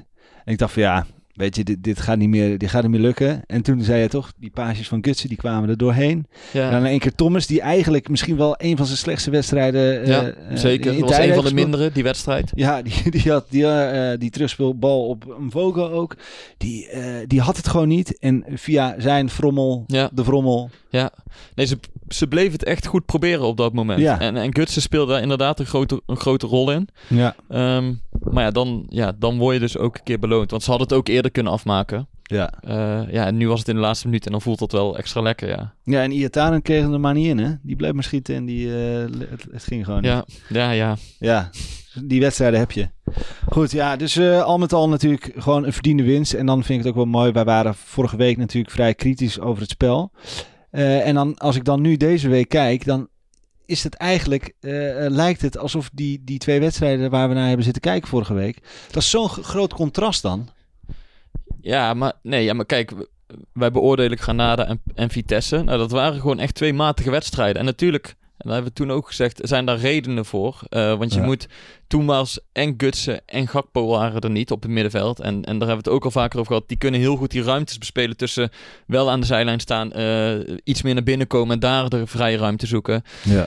[0.46, 2.92] En ik dacht van ja, weet je, dit, dit, gaat, niet meer, dit gaat niet
[2.92, 3.42] meer lukken.
[3.46, 6.28] En toen zei je toch, die paasjes van Gutsen, die kwamen er doorheen.
[6.52, 6.66] Ja.
[6.66, 10.02] En dan in één keer Thomas, die eigenlijk misschien wel een van zijn slechtste wedstrijden
[10.02, 10.94] eh, Ja, eh, zeker.
[10.94, 12.52] in Dat was een van de mindere, die wedstrijd.
[12.56, 16.16] Ja, die, die had die, eh, die terugspeelbal op Mvogo ook.
[16.58, 18.20] Die, eh, die had het gewoon niet.
[18.20, 20.10] En via zijn frommel, Ja.
[20.14, 20.70] de frommel.
[20.90, 21.12] Ja,
[21.56, 21.78] nee, ze,
[22.14, 24.00] ze bleef het echt goed proberen op dat moment.
[24.00, 24.20] Ja.
[24.20, 26.88] En, en Gutsen speelde daar inderdaad een grote, een grote rol in.
[27.08, 27.36] Ja.
[27.50, 27.94] Ehm,
[28.32, 30.52] maar ja dan, ja, dan word je dus ook een keer beloond.
[30.52, 32.08] Want ze hadden het ook eerder kunnen afmaken.
[32.24, 32.54] Ja.
[32.62, 34.98] Eh, ja, en nu was het in de laatste minuut en dan voelt dat wel
[34.98, 35.74] extra lekker, ja.
[35.84, 37.54] ja, en Iataren kreeg hem er maar niet in, hè?
[37.62, 39.00] Die bleef maar schieten en die, eh,
[39.30, 40.12] het, het ging gewoon niet.
[40.12, 40.98] Ja, ja, ja.
[41.20, 41.50] Ja,
[42.02, 42.90] die wedstrijden heb je.
[43.50, 46.34] Goed, ja, dus eh, al met al natuurlijk gewoon een verdiende winst.
[46.34, 47.32] En dan vind ik het ook wel mooi.
[47.32, 50.12] Wij waren vorige week natuurlijk vrij kritisch over het spel.
[50.74, 53.08] Eh, en dan, als ik dan nu deze week kijk, dan
[53.66, 57.48] is het eigenlijk, eh, eh, lijkt het alsof die, die twee wedstrijden waar we naar
[57.48, 58.58] hebben zitten kijken vorige week,
[58.88, 60.50] dat is zo'n groot contrast dan.
[61.62, 62.92] Ja, maar, nee, ja, maar kijk,
[63.54, 65.64] wij beoordelen Granada en, en Vitesse.
[65.64, 67.60] Nou, dat waren gewoon echt twee matige wedstrijden.
[67.60, 70.60] En natuurlijk, en dat hebben we toen ook gezegd, zijn daar redenen voor.
[70.70, 71.26] Eh, want je Ja.
[71.26, 71.48] moet,
[71.88, 75.20] toen was en Gutsen en Gakpo waren er niet op het middenveld.
[75.20, 76.68] En, en daar hebben we het ook al vaker over gehad.
[76.70, 78.50] Die kunnen heel goed die ruimtes bespelen tussen
[78.88, 82.38] wel aan de zijlijn staan, eh, iets meer naar binnen komen en daar de vrije
[82.38, 83.02] ruimte zoeken.
[83.24, 83.46] Ja.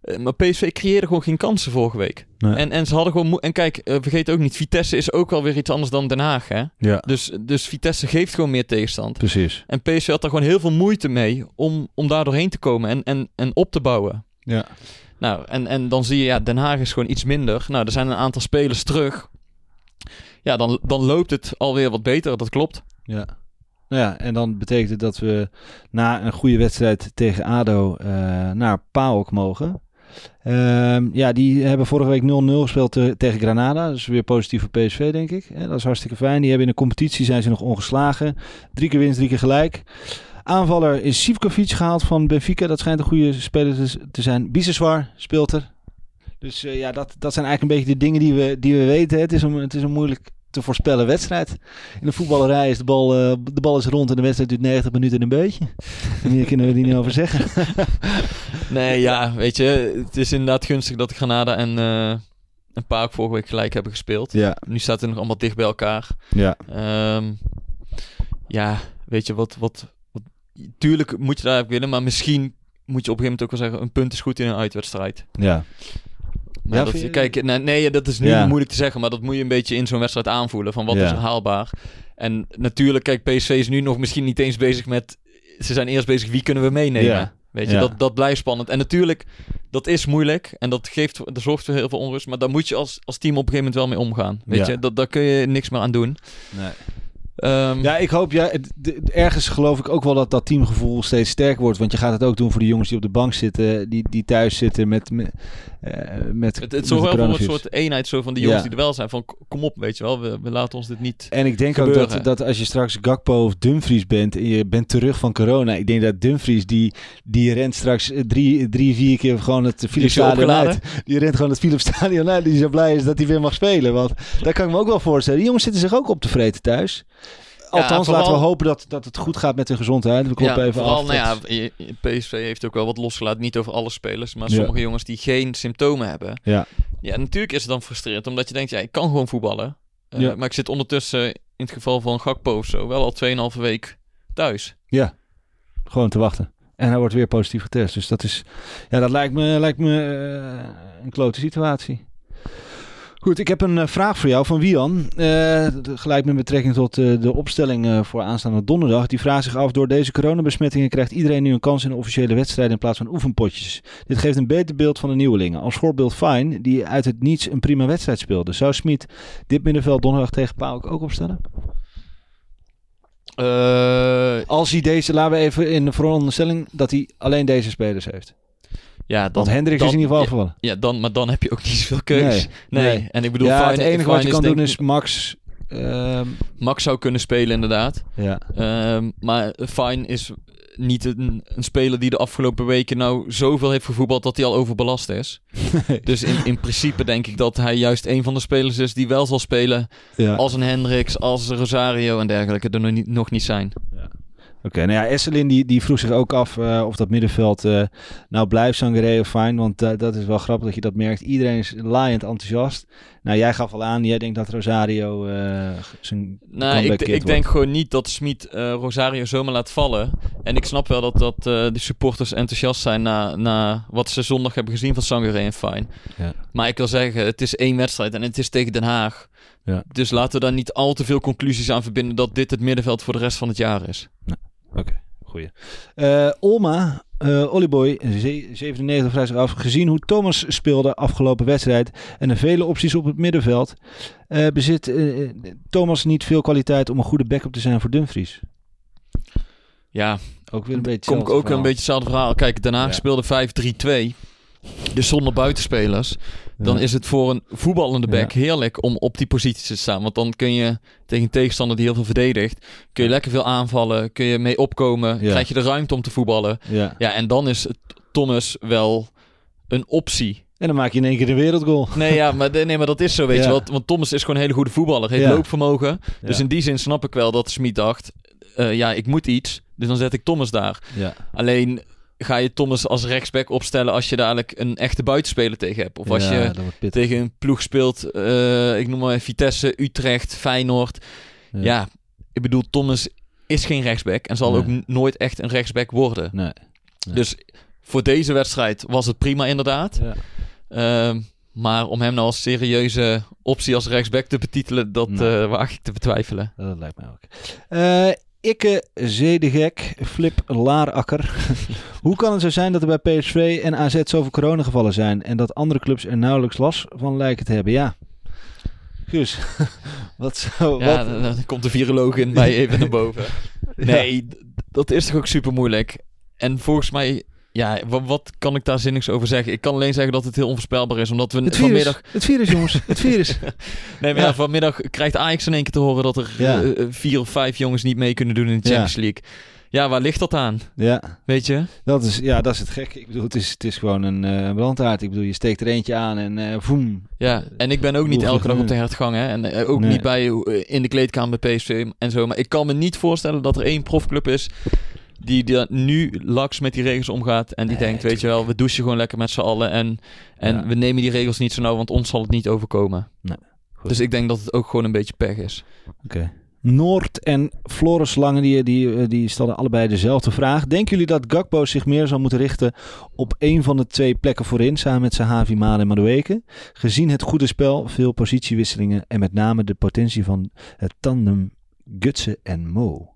[0.00, 2.26] Eh, maar PSV creëerde gewoon geen kansen vorige week.
[2.38, 2.54] Nee.
[2.54, 3.38] En, en ze hadden gewoon...
[3.38, 6.48] En kijk, vergeet ook niet, Vitesse is ook wel weer iets anders dan Den Haag,
[6.48, 6.62] hè?
[6.78, 9.18] Ja, Dus, dus Vitesse geeft gewoon meer tegenstand.
[9.18, 9.64] precies.
[9.66, 12.90] En PSV had daar gewoon heel veel moeite mee om, om daar doorheen te komen
[12.90, 14.24] en, en, en op te bouwen.
[14.40, 14.66] Ja.
[15.18, 17.64] Nou, en, en dan zie je, ja, Den Haag is gewoon iets minder.
[17.68, 19.28] Nou, er zijn een aantal spelers terug.
[20.42, 22.82] Ja, dan, dan loopt het alweer wat beter, dat klopt.
[23.02, 23.24] Ja.
[23.88, 25.48] Nou ja, en dan betekent het dat we
[25.90, 28.06] na een goede wedstrijd tegen ADO eh,
[28.50, 29.80] naar PAOK mogen.
[30.42, 32.24] Ehm, ja, die hebben vorige week 0-0
[32.62, 33.88] gespeeld te- tegen Granada.
[33.88, 35.46] Is weer positief voor PSV, denk ik.
[35.68, 36.40] Dat is hartstikke fijn.
[36.40, 38.36] Die hebben in de competitie zijn ze nog ongeslagen.
[38.74, 39.82] Drie keer winst, drie keer gelijk.
[40.42, 42.66] Aanvaller is Sivkovic gehaald van Benfica.
[42.66, 43.76] Dat schijnt een goede speler
[44.10, 44.50] te- zijn.
[44.50, 45.70] Biseswar speelt er.
[46.38, 48.84] Dus eh, ja, dat, dat zijn eigenlijk een beetje de dingen die we, die we
[48.84, 49.20] weten.
[49.20, 51.50] Het is, een, het is een moeilijk te voorspellen wedstrijd.
[52.00, 54.60] In de voetballerij is de bal, eh, de bal is rond en de wedstrijd duurt
[54.62, 55.64] 90 minuten en een beetje.
[56.24, 57.44] En meer kunnen we er niet over zeggen.
[58.70, 62.10] Nee, ja, weet je, het is inderdaad gunstig dat Granada en, eh
[62.74, 64.32] en PAOK vorige week gelijk hebben gespeeld.
[64.32, 66.08] Ja, Nu staat het nog allemaal dicht bij elkaar.
[66.28, 67.32] ja, Ehm,
[68.48, 69.86] ja, weet je, wat, wat...
[70.78, 72.54] Tuurlijk moet je daar winnen, maar misschien
[72.84, 73.82] moet je op een gegeven moment ook wel zeggen...
[73.82, 75.24] een punt is goed in een uitwedstrijd.
[75.32, 75.64] ja.
[76.62, 78.46] Maar Ja, dat, je- kijk, nee, nee, dat is nu Ja.
[78.46, 80.72] moeilijk te zeggen, maar dat moet je een beetje in zo'n wedstrijd aanvoelen.
[80.72, 81.04] Van wat Ja.
[81.04, 81.70] is haalbaar?
[82.16, 85.18] En natuurlijk, kijk, PSV is nu nog misschien niet eens bezig met...
[85.58, 87.08] Ze zijn eerst bezig, wie kunnen we meenemen?
[87.10, 87.32] Ja.
[87.50, 87.80] Weet je, Ja.
[87.80, 88.68] dat, dat blijft spannend.
[88.68, 89.24] En natuurlijk,
[89.70, 92.26] dat is moeilijk en dat, geeft, dat zorgt voor heel veel onrust.
[92.26, 94.40] Maar daar moet je als, als team op een gegeven moment wel mee omgaan.
[94.44, 94.72] Weet Ja.
[94.72, 96.16] je, dat, daar kun je niks meer aan doen.
[96.50, 96.70] Nee.
[97.40, 98.50] Ehm, Ja, ik hoop, ja,
[99.12, 101.78] ergens geloof ik ook wel dat dat teamgevoel steeds sterker wordt.
[101.78, 104.04] Want je gaat het ook doen voor de jongens die op de bank zitten, die,
[104.10, 105.10] die thuis zitten met,
[105.80, 108.62] met het, met het de zorgt wel voor een soort eenheid zo van de jongens
[108.62, 108.68] Ja.
[108.68, 109.08] die er wel zijn.
[109.08, 111.26] Van kom op, weet je wel, we, we laten ons dit niet...
[111.30, 114.66] En ik denk ook dat, dat als je straks Gakpo of Dumfries bent en je
[114.66, 115.74] bent terug van corona.
[115.74, 116.92] Ik denk dat Dumfries, die,
[117.24, 120.78] die rent straks eh, drie, drie, vier keer gewoon het Philips Stadion uit.
[121.04, 122.44] Die rent gewoon het Philips Stadion uit.
[122.44, 123.92] Die zo blij is dat hij weer mag spelen.
[123.92, 124.12] Want
[124.42, 125.38] daar kan ik me ook wel voorstellen.
[125.38, 127.04] Die jongens zitten zich ook op te vreten thuis.
[127.70, 130.28] Althans, vooral- laten we hopen dat, dat het goed gaat met hun gezondheid.
[130.28, 131.06] We kloppen even vooral, af.
[131.06, 131.36] nou ja,
[132.00, 133.40] PSV heeft ook wel wat losgelaten.
[133.40, 136.40] Niet over alle spelers, maar sommige jongens die geen symptomen hebben.
[136.42, 136.66] Ja.
[137.00, 139.76] Ja, natuurlijk is het dan frustrerend, omdat je denkt, ja, ik kan gewoon voetballen.
[140.08, 140.34] Eh, Ja.
[140.36, 141.34] Maar ik zit ondertussen, in
[141.66, 143.98] het geval van Gakpo of zo, wel al 2,5 week
[144.34, 144.74] thuis.
[144.86, 145.14] Ja,
[145.84, 146.52] gewoon te wachten.
[146.76, 147.94] En hij wordt weer positief getest.
[147.94, 148.44] Dus dat is,
[148.90, 150.68] ja, dat lijkt me, lijkt me eh,
[151.04, 152.06] een klote situatie.
[153.22, 155.08] Goed, ik heb een eh, vraag voor jou van Wian.
[155.08, 159.06] D- gelijk met betrekking tot eh, de opstelling voor aanstaande donderdag.
[159.06, 162.34] Die vraagt zich af, door deze coronabesmettingen krijgt iedereen nu een kans in een officiële
[162.34, 163.82] wedstrijd in plaats van oefenpotjes.
[164.06, 165.60] Dit geeft een beter beeld van de nieuwelingen.
[165.60, 168.52] Als voorbeeld Fine, die uit het niets een prima wedstrijd speelde.
[168.52, 169.06] Zou Smit
[169.46, 171.40] dit middenveld donderdag tegen Pauk ook opstellen?
[174.46, 178.34] Als hij deze, laten we even in de veronderstelling dat hij alleen deze spelers heeft.
[179.10, 180.56] Ja, dan, Want Hendricks dan- is in ieder geval ja, gevallen.
[180.60, 182.48] ja, dan, maar dan heb je ook niet zoveel keus.
[182.70, 183.08] Nee, nee.
[183.10, 185.36] en ik bedoel, ja, Fine- het enige wat je kan doen is Max.
[185.68, 186.26] ehm,
[186.58, 188.02] Max zou kunnen spelen inderdaad.
[188.16, 188.40] ja.
[188.56, 190.30] Ehm, maar Fine is
[190.76, 194.54] niet een, een speler die de afgelopen weken nou zoveel heeft gevoetbald dat hij al
[194.54, 195.40] overbelast is.
[196.04, 199.08] Dus in, in principe denk ik dat hij juist een van de spelers is die
[199.08, 200.34] wel zal spelen ja.
[200.34, 203.72] als een Hendricks, als een Rosario en dergelijke er nog niet, nog niet zijn.
[204.62, 207.82] Oké, nou ja, Esselin die, die vroeg zich ook af eh, of dat middenveld eh,
[208.28, 209.56] nou blijft Sangaré of fijn.
[209.56, 211.20] Want eh, dat is wel grappig dat je dat merkt.
[211.20, 212.86] Iedereen is laaiend enthousiast.
[213.22, 215.26] Nou, jij gaf al aan, jij denkt dat Rosario
[216.00, 220.10] zijn Nou, ik, ik denk gewoon niet dat Smit Rosario zomaar laat vallen.
[220.42, 221.42] En ik snap wel dat, dat
[221.74, 225.86] de supporters enthousiast zijn na, na wat ze zondag hebben gezien van Sangaré en Fine.
[226.16, 226.32] Ja.
[226.52, 229.28] Maar ik wil zeggen, het is één wedstrijd en het is tegen Den Haag.
[229.64, 229.82] Ja.
[229.92, 233.02] Dus laten we daar niet al te veel conclusies aan verbinden dat dit het middenveld
[233.02, 234.08] voor de rest van het jaar is.
[234.74, 235.50] Oké, goeie.
[235.94, 239.50] Eh, Olma, eh Oliboy, ze- 97 vraagt zich af.
[239.52, 243.74] Gezien hoe Thomas speelde afgelopen wedstrijd en de vele opties op het middenveld,
[244.28, 244.92] eh, bezit
[245.70, 248.40] Thomas niet veel kwaliteit om een goede backup te zijn voor Dumfries?
[249.90, 250.18] Ja,
[250.52, 252.34] Ook weer een beetje kom ik ook een beetje hetzelfde verhaal.
[252.34, 252.92] Kijk, Ja.
[252.92, 254.14] speelde 5-3-2.
[254.94, 256.16] Dus zonder buitenspelers.
[256.58, 256.82] Dan Ja.
[256.82, 258.40] is het voor een voetballende back Ja.
[258.40, 260.02] heerlijk om op die positie te staan.
[260.02, 263.44] Want dan kun je tegen een tegenstander die heel veel verdedigt, kun je lekker veel
[263.44, 265.30] aanvallen, kun je mee opkomen, Ja.
[265.30, 266.58] krijg je de ruimte om te voetballen.
[266.68, 266.94] Ja.
[266.98, 267.66] En dan is
[268.12, 269.08] Thomas wel
[269.68, 270.44] een optie.
[270.58, 271.88] En dan maak je in één keer een wereldgoal.
[271.94, 273.62] Nee, ja, maar, nee, maar dat is zo, weet je wel.
[273.72, 276.00] Want Thomas is gewoon een hele goede voetballer, heeft loopvermogen.
[276.22, 278.12] Dus in die zin snap ik wel dat Smit dacht,
[278.56, 280.78] eh, ja, ik moet iets, dus dan zet ik Thomas daar.
[280.96, 281.14] Ja.
[281.32, 281.80] Alleen
[282.22, 285.98] ga je Thomas als rechtsback opstellen als je dadelijk een echte buitenspeler tegen hebt.
[285.98, 291.04] Of als Ja, je tegen een ploeg speelt, eh, ik noem maar Vitesse, Utrecht, Feyenoord.
[291.52, 291.60] Ja.
[291.62, 291.88] Ja.
[292.32, 293.08] ik bedoel, Thomas
[293.46, 294.60] is geen rechtsback en zal Nee.
[294.78, 296.30] ook nooit echt een rechtsback worden.
[296.32, 296.52] Nee.
[297.06, 297.14] Nee.
[297.14, 297.34] Dus
[297.82, 300.00] voor deze wedstrijd was het prima inderdaad.
[300.02, 300.14] Ja.
[300.68, 301.20] Ehm,
[301.52, 305.40] maar om hem nou als serieuze optie als rechtsback te betitelen, dat Nee.
[305.42, 306.52] eh, waag ik te betwijfelen.
[306.56, 307.18] Dat lijkt mij ook.
[307.68, 308.10] Eh
[308.40, 311.34] Ikke Zedegek, Flip Laarakker.
[312.02, 315.36] Hoe kan het zo zijn dat er bij PSV en AZ zoveel coronagevallen zijn en
[315.36, 317.72] dat andere clubs er nauwelijks last van lijken te hebben?
[317.72, 317.96] Ja.
[319.06, 319.38] Guus,
[320.16, 320.78] wat zo...
[320.78, 323.24] Ja, wat, dan, dan komt de viroloog in mij even naar boven.
[323.76, 324.28] Nee,
[324.70, 325.98] dat is toch ook super moeilijk.
[326.36, 327.22] En volgens mij,
[327.52, 329.52] ja, wat, wat kan ik daar zinnigs over zeggen?
[329.52, 332.00] Ik kan alleen zeggen dat het heel onvoorspelbaar is, omdat we het virus, vanmiddag...
[332.12, 333.38] het virus jongens, het virus.
[334.00, 334.28] Nee, maar Ja.
[334.28, 334.34] ja.
[334.34, 336.62] vanmiddag krijgt Ajax in één keer te horen dat er Ja.
[336.62, 338.68] eh, eh, vier of vijf jongens niet mee kunnen doen in de.
[338.68, 339.22] Champions League.
[339.72, 340.60] Ja, waar ligt dat aan?
[340.74, 341.64] Ja, Weet je?
[341.84, 342.94] dat is, ja, dat is het gek.
[342.94, 345.02] Ik bedoel, het is, het is gewoon een eh brandhaard.
[345.02, 347.02] Ik bedoel, je steekt er eentje aan en eh voem.
[347.18, 349.26] Ja, en ik ben ook niet elke dag op de hertgang, hè.
[349.28, 349.90] En ook Nee.
[349.90, 350.24] niet bij,
[350.66, 352.26] in de kleedkamer bij PSV en zo.
[352.26, 354.48] Maar ik kan me niet voorstellen dat er één profclub is
[355.24, 357.52] die daar nu laks met die regels omgaat.
[357.52, 359.70] En die Nee, denkt, weet je wel, we douchen gewoon lekker met z'n allen.
[359.70, 359.98] En,
[360.36, 360.66] en Ja.
[360.66, 363.08] we nemen die regels niet zo nauw, want ons zal het niet overkomen.
[363.22, 363.36] Nee,
[363.72, 363.88] goed.
[363.88, 365.64] Dus ik denk dat het ook gewoon een beetje pech is.
[366.04, 366.32] Oké.
[366.62, 370.66] Noord en Floris Lange die, die, eh, die stelden allebei dezelfde vraag.
[370.66, 372.72] Denken jullie dat Gakpo zich meer zou moeten richten
[373.14, 376.42] op een van de twee plekken voorin samen met Sahavi, Malen en Madueke?
[376.72, 381.50] Gezien het goede spel, veel positiewisselingen en met name de potentie van het tandem
[381.98, 383.14] Gutsen en Mo.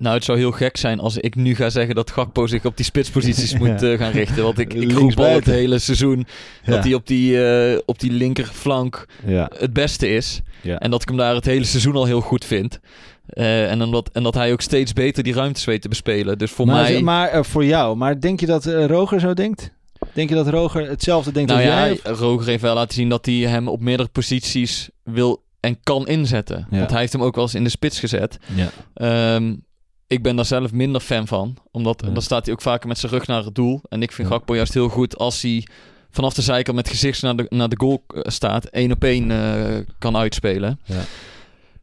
[0.00, 2.76] Nou, het zou heel gek zijn als ik nu ga zeggen dat Gakpo zich op
[2.76, 3.58] die spitsposities Ja.
[3.64, 4.42] moet eh, gaan richten.
[4.42, 6.26] Want ik, ik roep al het hele seizoen
[6.64, 6.72] Ja.
[6.74, 9.50] dat hij op die, eh, op die linkerflank Ja.
[9.58, 10.40] het beste is.
[10.78, 12.80] En dat ik hem daar het hele seizoen al heel goed vind.
[13.26, 16.38] Eh, en, omdat, en dat hij ook steeds beter die ruimtes weet te bespelen.
[16.38, 17.02] Dus voor maar, mij...
[17.02, 19.70] maar voor jou, maar denk je dat Roger zo denkt?
[20.12, 22.12] Denk je dat Roger hetzelfde denkt nou als jij?
[22.12, 26.08] of- Roger heeft wel laten zien dat hij hem op meerdere posities wil en kan
[26.08, 26.66] inzetten.
[26.70, 28.38] Want hij heeft hem ook wel eens in de spits gezet.
[28.54, 28.68] Ja.
[28.94, 29.54] Ehm,
[30.10, 31.56] ik ben daar zelf minder fan van.
[31.70, 32.10] Omdat Ja.
[32.12, 33.80] dan staat hij ook vaker met zijn rug naar het doel.
[33.88, 34.34] En ik vind Ja.
[34.34, 35.66] Gakpo juist heel goed als hij
[36.10, 38.64] vanaf de zijkant met gezicht naar de, naar de goal eh, staat.
[38.64, 40.80] één op één eh, kan uitspelen.
[40.84, 41.02] Ja.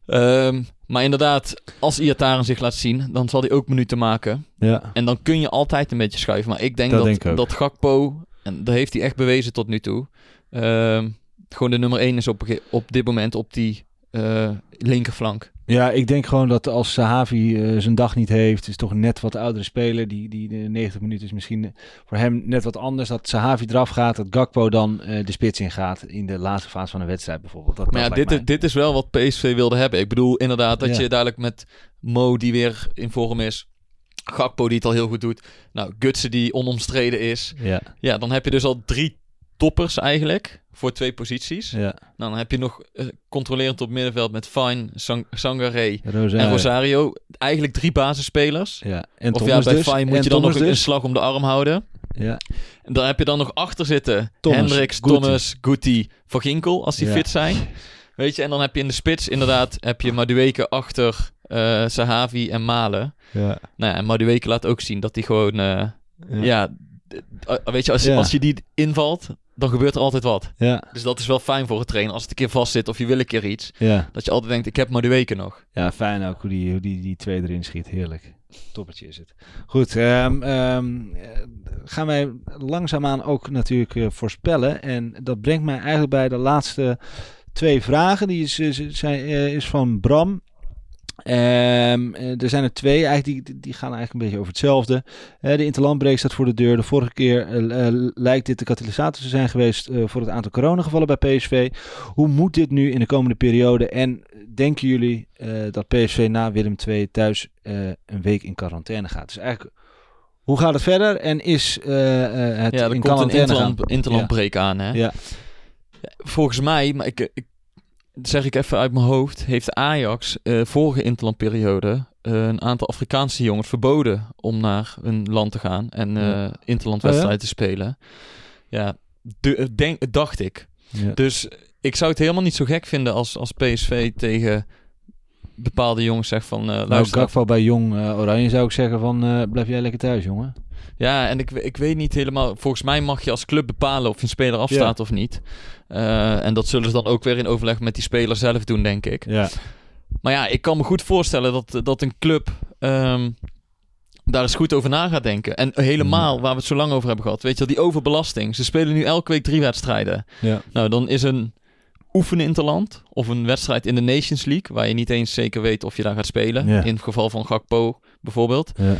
[0.06, 4.46] Ehm, maar inderdaad, als Iataren zich laat zien, dan zal hij ook minuten maken.
[4.58, 4.90] Ja.
[4.92, 6.50] En dan kun je altijd een beetje schuiven.
[6.50, 9.80] Maar ik denk Dat dat, denk Gakpo, en dat heeft hij echt bewezen tot nu
[9.80, 10.06] toe,
[10.50, 11.08] ehm,
[11.48, 15.52] gewoon de nummer 1 is op, op dit moment op die eh, linkerflank.
[15.66, 19.20] Ja, ik denk gewoon dat als Sahavi eh, zijn dag niet heeft, is toch net
[19.20, 20.08] wat oudere speler.
[20.08, 21.74] Die, die de 90 minuten is misschien
[22.06, 23.08] voor hem net wat anders.
[23.08, 26.90] Dat Sahavi eraf gaat, dat Gakpo dan eh, de spits ingaat in de laatste fase
[26.90, 27.76] van een wedstrijd bijvoorbeeld.
[27.76, 28.44] Dat, Maar ja, dit, mij.
[28.44, 30.00] dit is wel wat PSV wilde hebben.
[30.00, 31.02] Ik bedoel inderdaad dat Ja.
[31.02, 31.66] je dadelijk met
[32.00, 33.68] Mo die weer in vorm is,
[34.24, 35.42] Gakpo die het al heel goed doet,
[35.72, 37.54] nou Gutsen die onomstreden is.
[37.58, 39.16] Ja, Ja, dan heb je dus al drie
[39.58, 41.70] toppers eigenlijk voor twee posities.
[41.70, 41.94] ja.
[42.16, 46.38] Dan heb je nog eh, controlerend op middenveld met Fine, Sang Sangaré Rosario.
[46.44, 47.12] en Rosario.
[47.38, 48.80] Eigenlijk drie basisspelers.
[48.84, 49.88] Ja, en of Thomas ja, bij dus.
[49.92, 50.82] Fine moet En je dan nog een dus.
[50.82, 51.84] slag om de arm houden.
[52.18, 52.36] Ja,
[52.82, 55.20] En dan heb je dan nog achter zitten Thomas, Hendricks, Guti.
[55.20, 57.12] Thomas, Guti, Van Ginkel, als die Ja.
[57.12, 57.56] fit zijn.
[58.16, 61.84] Weet je, en dan heb je in de spits inderdaad heb je Madueke achter eh,
[61.86, 63.14] Sahavi en Malen.
[63.32, 63.58] ja.
[63.76, 65.84] Nou ja, en Madueke laat ook zien dat hij gewoon, eh,
[66.40, 66.74] ja,
[67.64, 68.16] weet je, als, Ja.
[68.16, 69.28] als je die invalt,
[69.58, 70.52] dan gebeurt er altijd wat.
[70.56, 72.12] Ja, Dus dat is wel fijn voor het trainen.
[72.12, 74.08] Als het een keer vast zit of je wil een keer iets, ja.
[74.12, 75.64] dat je altijd denkt, ik heb Madueke nog.
[75.72, 77.88] Ja, fijn ook hoe die, hoe die, die twee erin schiet.
[77.88, 78.34] Heerlijk.
[78.72, 79.34] Toppertje is het.
[79.66, 80.26] Goed, eh,
[81.84, 84.82] gaan wij langzaamaan ook natuurlijk eh, voorspellen.
[84.82, 86.98] En dat brengt mij eigenlijk bij de laatste
[87.52, 88.28] twee vragen.
[88.28, 90.42] Die is, is, zijn, is van Bram.
[91.22, 95.04] Ehm, eh, er zijn er twee, eigenlijk die, die gaan eigenlijk een beetje over hetzelfde.
[95.40, 96.76] Eh, de interlandbreek staat voor de deur.
[96.76, 101.06] De vorige keer eh, lijkt dit de katalysator te zijn geweest voor het aantal coronagevallen
[101.06, 101.70] bij PSV.
[102.14, 103.88] Hoe moet dit nu in de komende periode?
[103.88, 104.22] En
[104.54, 105.28] denken jullie
[105.70, 109.26] dat PSV na Willem II thuis een week in quarantaine gaat?
[109.26, 109.74] Dus eigenlijk,
[110.42, 111.16] hoe gaat het verder?
[111.16, 113.68] En is het ja, er in komt een quarantaine gaan?
[113.68, 114.92] interland, interlandbreek aan, hè?
[114.92, 115.12] Ja.
[116.16, 117.44] Volgens mij, maar ik, ik
[118.22, 123.42] zeg ik even uit mijn hoofd, heeft Ajax eh, vorige interlandperiode eh, een aantal Afrikaanse
[123.42, 126.52] jongens verboden om naar een land te gaan en eh Ja.
[126.64, 127.98] interlandwedstrijden te spelen.
[128.68, 128.96] Ja,
[129.40, 130.68] de, denk, dacht ik.
[130.88, 131.10] Ja.
[131.14, 131.48] Dus
[131.80, 134.66] ik zou het helemaal niet zo gek vinden als, als PSV tegen
[135.54, 136.60] bepaalde jongens zegt van...
[136.60, 139.80] eh Nou, luister, Gakpo bij Jong eh, Oranje zou ik zeggen van eh, blijf jij
[139.80, 140.54] lekker thuis, jongen.
[140.98, 142.56] Ja, en ik, ik weet niet helemaal.
[142.56, 145.40] Volgens mij mag je als club bepalen of je een speler afstaat of niet.
[145.88, 148.82] Eh, en dat zullen ze dan ook weer in overleg met die speler zelf doen,
[148.82, 149.24] denk ik.
[149.26, 149.48] Ja.
[150.22, 153.30] Maar ja, ik kan me goed voorstellen dat, dat een club ehm,
[154.24, 155.56] daar eens goed over na gaat denken.
[155.56, 157.42] En helemaal waar we het zo lang over hebben gehad.
[157.42, 158.56] Weet je die overbelasting.
[158.56, 160.24] Ze spelen nu elke week drie wedstrijden.
[160.40, 160.62] Ja.
[160.72, 161.52] Nou, dan is een
[162.12, 164.76] oefenen interland of een wedstrijd in de Nations League...
[164.76, 166.66] waar je niet eens zeker weet of je daar gaat spelen.
[166.66, 166.82] Ja.
[166.82, 168.72] In het geval van Gakpo bijvoorbeeld.
[168.76, 168.96] Ja.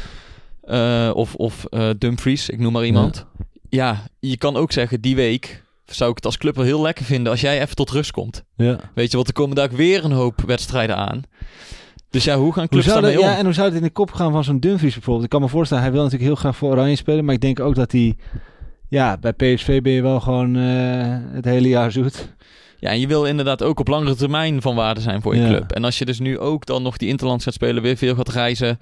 [0.69, 3.27] Eh, of of eh, Dumfries, ik noem maar iemand.
[3.69, 4.03] Ja.
[4.19, 7.33] je kan ook zeggen, die week zou ik het als club wel heel lekker vinden
[7.33, 8.45] als jij even tot rust komt.
[8.57, 8.79] Ja.
[8.95, 11.23] Weet je, want er komen daar weer een hoop wedstrijden aan.
[12.11, 13.25] Dus ja, hoe gaan Hoe clubs dat, daarmee om?
[13.25, 15.25] ja, en hoe zou het in de kop gaan van zo'n Dumfries bijvoorbeeld?
[15.25, 17.25] Ik kan me voorstellen, hij wil natuurlijk heel graag voor Oranje spelen.
[17.25, 18.17] Maar ik denk ook dat hij...
[18.89, 22.33] Ja, bij PSV ben je wel gewoon eh, het hele jaar zoet.
[22.79, 25.49] Ja, en je wil inderdaad ook op langere termijn van waarde zijn voor je Ja.
[25.49, 25.73] club.
[25.73, 28.29] En als je dus nu ook dan nog die interlands gaat spelen, weer veel gaat
[28.29, 28.79] reizen,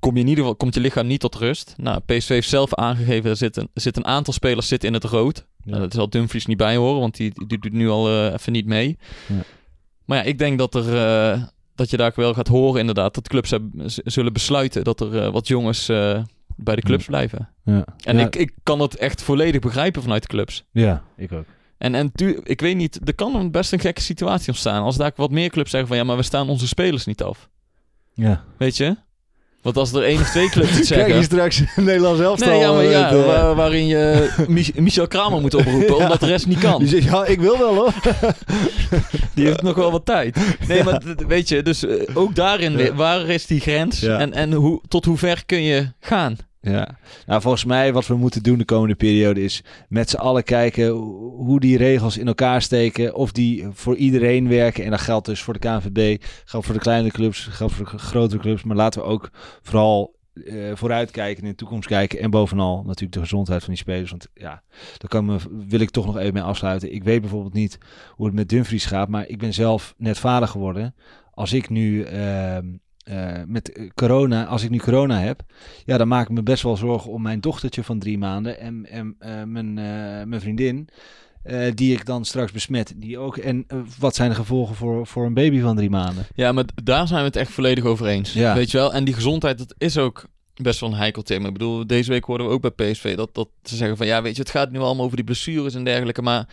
[0.00, 1.74] kom je in ieder geval, komt je lichaam niet tot rust.
[1.76, 4.94] Nou, PSV heeft zelf aangegeven, er zit een, er zit een aantal spelers zitten in
[4.94, 5.46] het rood.
[5.64, 8.52] Nou, dat zal Dumfries niet bij horen, want die, die doet nu al eh, even
[8.52, 8.98] niet mee.
[9.28, 9.34] Ja.
[10.04, 10.96] Maar ja, ik denk dat, er,
[11.32, 11.42] eh,
[11.74, 15.32] dat je daar wel gaat horen inderdaad, dat clubs hebben, zullen besluiten dat er eh,
[15.32, 15.86] wat jongens
[16.56, 17.08] bij de clubs Ja.
[17.10, 17.48] blijven.
[17.64, 17.84] Ja.
[18.04, 20.64] En ik, ik kan dat echt volledig begrijpen vanuit de clubs.
[20.72, 21.44] ja, ik ook.
[21.78, 24.82] En, en tu- ik weet niet, er kan best een gekke situatie ontstaan.
[24.82, 27.48] Als daar wat meer clubs zeggen van ja, maar we staan onze spelers niet af.
[28.14, 28.44] Ja.
[28.56, 28.96] Weet je?
[29.74, 31.24] Want als er één of twee clubs het Krijg je zeggen.
[31.24, 32.48] straks Nederlands elftal.
[32.48, 36.02] Nee, ja, maar ja, waar- waarin je Mich- Michel Kramer moet oproepen, Ja.
[36.02, 36.78] omdat de rest niet kan.
[36.78, 37.92] Die zegt, ja, ik wil wel hoor.
[39.34, 40.38] Die heeft nog wel wat tijd.
[40.68, 44.02] Nee, maar weet je, dus eh, ook daarin, waar is die grens?
[44.02, 46.36] En, en hoe, tot hoe ver kun je gaan?
[46.68, 50.44] Ja, nou volgens mij wat we moeten doen de komende periode is met z'n allen
[50.44, 53.14] kijken ho- hoe die regels in elkaar steken.
[53.14, 54.84] Of die voor iedereen werken.
[54.84, 57.98] En dat geldt dus voor de KNVB, geldt voor de kleine clubs, geldt voor de
[57.98, 58.62] grotere clubs.
[58.62, 59.30] Maar laten we ook
[59.62, 60.16] vooral
[60.46, 62.18] eh vooruitkijken, in de toekomst kijken.
[62.18, 64.10] En bovenal natuurlijk de gezondheid van die spelers.
[64.10, 64.62] Want ja,
[64.98, 65.36] daar kan me,
[65.68, 66.94] wil ik toch nog even mee afsluiten.
[66.94, 67.78] Ik weet bijvoorbeeld niet
[68.10, 69.08] hoe het met Dumfries gaat.
[69.08, 70.94] Maar ik ben zelf net vader geworden.
[71.30, 72.02] Als ik nu...
[72.02, 72.66] ehm,
[73.08, 75.40] eh, met eh, corona, als ik nu corona heb,
[75.84, 78.86] ja, dan maak ik me best wel zorgen om mijn dochtertje van drie maanden en,
[78.90, 79.74] en eh, mijn,
[80.28, 80.88] mijn vriendin,
[81.74, 82.92] die ik dan straks besmet.
[82.96, 83.66] Die ook, en
[83.98, 86.26] wat zijn de gevolgen voor, voor een baby van drie maanden?
[86.34, 88.32] Ja, maar daar zijn we het echt volledig over eens.
[88.32, 88.54] Ja.
[88.54, 88.92] Weet je wel?
[88.92, 91.46] En die gezondheid, dat is ook best wel een heikel thema.
[91.46, 94.06] Ik bedoel, deze week hoorden we ook bij PSV dat, dat ze zeggen van...
[94.06, 96.22] Ja, weet je, het gaat nu allemaal over die blessures en dergelijke.
[96.22, 96.48] Maar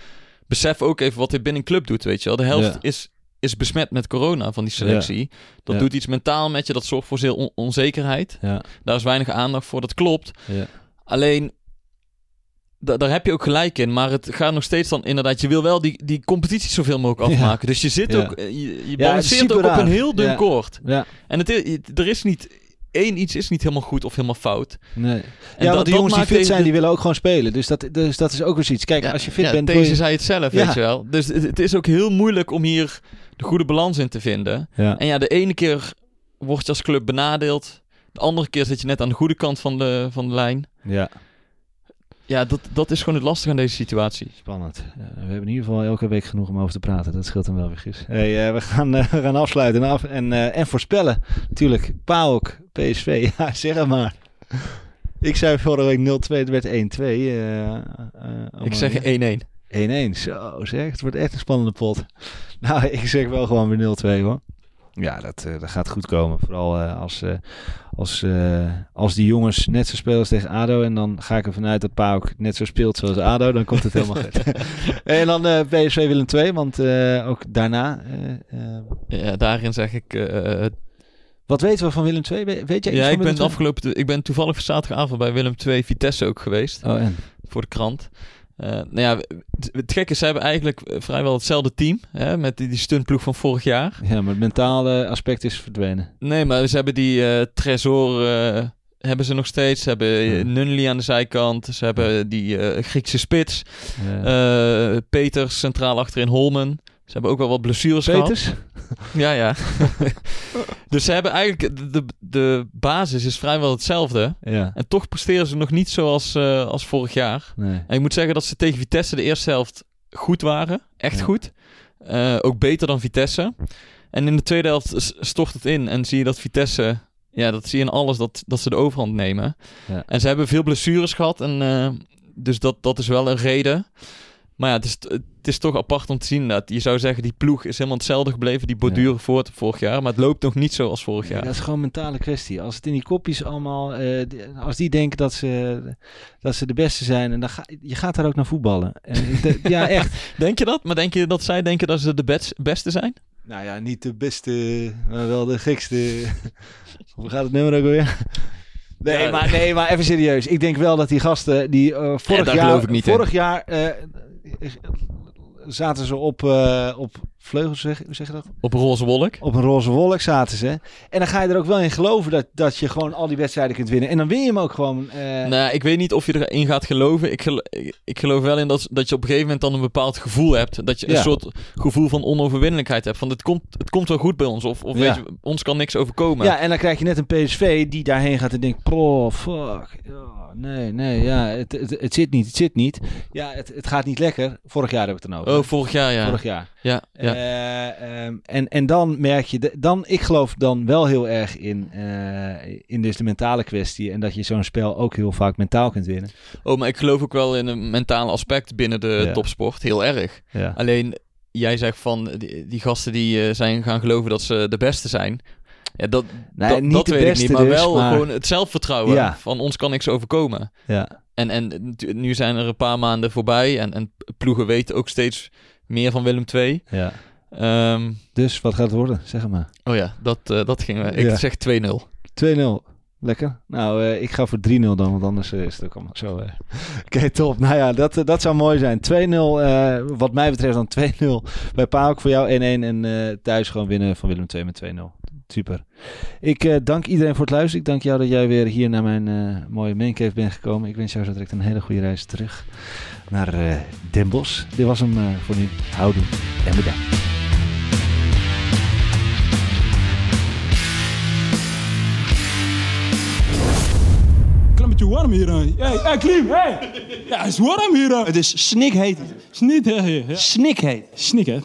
[0.48, 2.38] besef ook even wat dit binnen een club doet, weet je wel.
[2.38, 2.78] De helft Ja.
[2.82, 3.10] is,
[3.46, 5.30] is besmet met corona van die selectie.
[5.64, 5.82] Dat Ja.
[5.82, 6.74] doet iets mentaal met je.
[6.74, 8.38] Dat zorgt voor veel on- onzekerheid.
[8.42, 10.32] Ja, Daar is weinig aandacht voor, dat klopt.
[10.46, 10.68] ja.
[11.04, 11.52] Alleen,
[12.80, 13.94] da- daar heb je ook gelijk in.
[13.94, 15.42] Maar het gaat nog steeds dan inderdaad...
[15.42, 17.38] Je wil wel die, die competitie zoveel mogelijk Ja.
[17.38, 17.68] afmaken.
[17.68, 18.20] Dus je zit Ja.
[18.20, 18.32] ook...
[18.32, 20.80] eh, Je, je balanceert ook op een heel dun koord.
[20.86, 21.06] ja.
[21.28, 21.50] En het
[22.00, 22.64] er is niet...
[22.92, 24.78] één iets is niet helemaal goed of helemaal fout.
[24.94, 25.14] Nee.
[25.14, 25.24] En
[25.60, 27.54] ja, dat- want jongens die fit zijn, die willen ook gewoon spelen.
[27.54, 28.86] Dus dat, dus dat is ook weer iets.
[28.86, 29.68] Kijk, als je fit bent...
[29.68, 31.06] Deze je- zei het zelf, weet je wel.
[31.10, 33.00] Dus het, het is ook heel moeilijk om hier
[33.36, 34.70] de goede balans in te vinden.
[34.76, 34.98] Ja.
[34.98, 35.94] En ja, de ene keer
[36.38, 37.82] word je als club benadeeld.
[38.12, 40.68] De andere keer zit je net aan de goede kant van de, van de lijn.
[40.84, 41.10] ja,
[42.26, 44.32] Ja, dat, dat is gewoon het lastige aan deze situatie.
[44.36, 44.84] spannend.
[44.96, 47.12] We hebben in ieder geval elke week genoeg om over te praten.
[47.12, 48.04] Dat scheelt hem wel weer, Gis.
[48.08, 51.22] Hey, eh, we, gaan, eh, we gaan afsluiten en, af, en, eh, en voorspellen.
[51.50, 53.30] Natuurlijk, PAOK, PSV.
[53.38, 54.16] Ja, zeg het maar.
[55.20, 56.70] Ik zei vorige week 0-2, het werd 1-2.
[57.00, 57.82] eh, eh,
[58.64, 59.38] Ik zeg weer.
[59.42, 59.55] 1-1.
[59.76, 60.92] 1-1, zo zeg.
[60.92, 62.06] Het wordt echt een spannende pot.
[62.60, 64.42] Nou, ik zeg wel gewoon weer 0-2 hoor.
[65.02, 66.40] Ja, dat, eh, dat gaat goed komen.
[66.40, 67.34] Vooral eh, als, eh,
[67.96, 68.26] als,
[68.94, 70.82] als die jongens net zo spelen als tegen ADO.
[70.82, 73.52] En dan ga ik ervan uit dat Pa ook net zo speelt zoals ADO.
[73.52, 74.44] Dan komt het helemaal goed.
[75.04, 76.80] en dan PSV Willem 2, want
[77.26, 78.02] ook daarna...
[79.08, 80.30] Ja, daarin zeg ik...
[81.46, 82.46] wat weten we van Willem 2?
[82.46, 86.26] Weet jij iets ja, ik ben, afgelopen, ik ben toevallig zaterdagavond bij Willem 2 Vitesse
[86.26, 86.84] ook geweest.
[86.84, 87.16] Oh, en?
[87.48, 88.10] voor de krant.
[88.58, 92.00] Eh, nou ja, het, het gekke is, ze hebben eigenlijk eh, vrijwel hetzelfde team.
[92.12, 94.00] Hè, met die, die stuntploeg van vorig jaar.
[94.04, 96.10] Ja, maar het mentale aspect is verdwenen.
[96.20, 98.22] Nee, maar ze hebben die eh Tresor...
[99.00, 99.82] hebben ze nog steeds.
[99.82, 100.44] Ze hebben Ja.
[100.44, 101.66] Nunley aan de zijkant.
[101.66, 103.62] Ze hebben die Griekse spits.
[104.24, 105.00] Ja.
[105.10, 106.80] Peters centraal achterin Holmen.
[107.06, 108.54] Ze hebben ook wel wat blessures gehad.
[109.14, 109.56] Ja, ja.
[110.90, 111.94] dus ze hebben eigenlijk...
[111.94, 114.36] De, de, basis is vrijwel hetzelfde.
[114.42, 117.54] Ja, En toch presteren ze nog niet zoals eh, als vorig jaar.
[117.56, 117.84] nee.
[117.88, 120.82] En ik moet zeggen dat ze tegen Vitesse de eerste helft goed waren.
[120.98, 121.24] Echt Ja.
[121.24, 121.52] goed.
[122.00, 123.54] Eh, ook beter dan Vitesse.
[124.10, 125.88] En in de tweede helft stort het in.
[125.88, 126.98] En zie je dat Vitesse...
[127.32, 129.56] Ja, dat zie je in alles dat, dat ze de overhand nemen.
[129.88, 130.04] Ja.
[130.08, 131.42] En ze hebben veel blessures gehad.
[131.42, 131.90] En, eh,
[132.36, 133.86] dus dat, dat is wel een reden.
[134.56, 137.24] Maar ja, het is, het is toch apart om te zien dat je zou zeggen...
[137.24, 138.68] die ploeg is helemaal hetzelfde gebleven.
[138.68, 140.02] Die borduren voort vorig jaar.
[140.02, 141.44] Maar het loopt nog niet zo als vorig Ja, jaar.
[141.44, 142.62] dat is gewoon een mentale kwestie.
[142.62, 144.26] Als het in die kopjes allemaal, eh,
[144.60, 145.82] als die denken dat ze,
[146.40, 148.92] dat ze de beste zijn, en dan ga, je gaat daar ook naar voetballen.
[149.02, 150.34] En, de- ja, echt.
[150.38, 150.84] Denk je dat?
[150.84, 153.14] Maar denk je dat zij denken dat ze de best- beste zijn?
[153.44, 156.24] Nou ja, niet de beste, maar wel de gekste.
[157.16, 158.18] Hoe gaat het nummer ook weer?
[158.98, 159.32] Nee, Ja.
[159.32, 160.48] maar, nee, maar even serieus.
[160.48, 163.14] Ik denk wel dat die gasten die eh, vorig jaar, geloof ik niet in.
[163.14, 163.88] vorig jaar eh,
[165.68, 167.12] zaten ze op, eh, op
[167.46, 168.46] vleugels, zeg, hoe zeg je dat?
[168.62, 169.34] Op een roze wolk?
[169.40, 170.68] Op een roze wolk zaten ze.
[171.10, 173.38] En dan ga je er ook wel in geloven dat, dat je gewoon al die
[173.38, 174.10] wedstrijden kunt winnen.
[174.10, 175.10] En dan win je hem ook gewoon.
[175.10, 177.32] eh, Nou, ik weet niet of je erin gaat geloven.
[177.32, 177.64] Ik, gel-
[178.04, 180.52] ik- geloof wel in dat, dat je op een gegeven moment dan een bepaald gevoel
[180.52, 180.86] hebt.
[180.86, 181.16] Dat je Ja.
[181.18, 183.18] een soort gevoel van onoverwinnelijkheid hebt.
[183.18, 184.64] Van het komt, het komt wel goed bij ons.
[184.66, 185.00] Of, of Ja.
[185.02, 186.46] weet je, ons kan niks overkomen.
[186.46, 190.00] Ja, en dan krijg je net een PSV die daarheen gaat en denkt: Oh, fuck.
[190.58, 193.00] Nee, nee, ja, het, het, het zit niet, het zit niet.
[193.32, 194.58] Ja, het, het gaat niet lekker.
[194.66, 195.58] Vorig jaar heb ik het dan over.
[195.58, 196.26] Oh, vorig jaar ja.
[196.26, 196.70] Vorig jaar.
[196.82, 197.34] Ja, ja.
[197.36, 201.58] Eh, ehm, en, en dan merk je, de- dan, ik geloof dan wel heel erg
[201.58, 204.12] in, eh, in dus de mentale kwestie.
[204.12, 206.30] En dat je zo'n spel ook heel vaak mentaal kunt winnen.
[206.64, 209.32] Oh, maar ik geloof ook wel in een mentale aspect binnen de Ja.
[209.34, 209.82] topsport.
[209.82, 210.42] Heel erg.
[210.52, 210.74] Ja.
[210.78, 211.16] Alleen,
[211.52, 215.08] jij zegt van die, die gasten die eh, zijn gaan geloven dat ze de beste
[215.08, 215.40] zijn.
[215.96, 216.26] Ja, dat,
[216.56, 217.58] Nee, dat, niet dat de weet beste ik niet.
[217.58, 219.14] Maar dus, wel maar- gewoon het zelfvertrouwen.
[219.16, 219.38] Ja.
[219.38, 220.72] Van ons kan niks overkomen.
[220.88, 221.24] ja.
[221.34, 223.80] En, en nu zijn er een paar maanden voorbij.
[223.80, 225.50] En, en ploegen weten ook steeds
[225.88, 226.84] meer van Willem II.
[226.90, 227.12] ja.
[227.50, 229.22] Ehm, Dus wat gaat het worden?
[229.24, 229.70] Zeg maar.
[229.84, 231.06] oh ja, dat, eh, dat ging.
[231.12, 231.36] Ik Ja.
[231.36, 232.02] zeg 2-0.
[232.34, 232.84] 2-0.
[233.20, 233.60] Lekker.
[233.68, 236.38] Nou, eh, ik ga voor 3-0 dan, want anders eh, is het ook allemaal zo.
[236.38, 236.50] eh.
[237.06, 237.60] Oké, top.
[237.60, 239.00] Nou ja, dat, dat zou mooi zijn.
[239.00, 241.44] 2-0, eh, wat mij betreft dan 2-0
[241.76, 245.12] bij Paok voor jou 1-1 en thuis gewoon winnen van Willem II met 2-0.
[245.48, 245.84] Super.
[246.42, 247.80] Ik eh, dank iedereen voor het luisteren.
[247.80, 250.90] Ik dank jou dat jij weer hier naar mijn eh, mooie maincave bent gekomen.
[250.90, 252.66] Ik wens jou zo direct een hele goede reis terug
[253.30, 253.76] naar eh
[254.12, 254.64] Den Bosch.
[254.76, 255.68] Dit was hem eh, voor nu.
[255.96, 256.24] Houdoe
[256.66, 257.24] en bedankt.
[264.90, 265.50] Beetje warm hier.
[265.52, 266.92] Hey, hey, Klim, hey!
[267.30, 268.26] Ja, het is warm hier.
[268.26, 269.18] Het is snikheet.
[269.52, 271.06] Snikheet.
[271.14, 271.60] Snik, hè?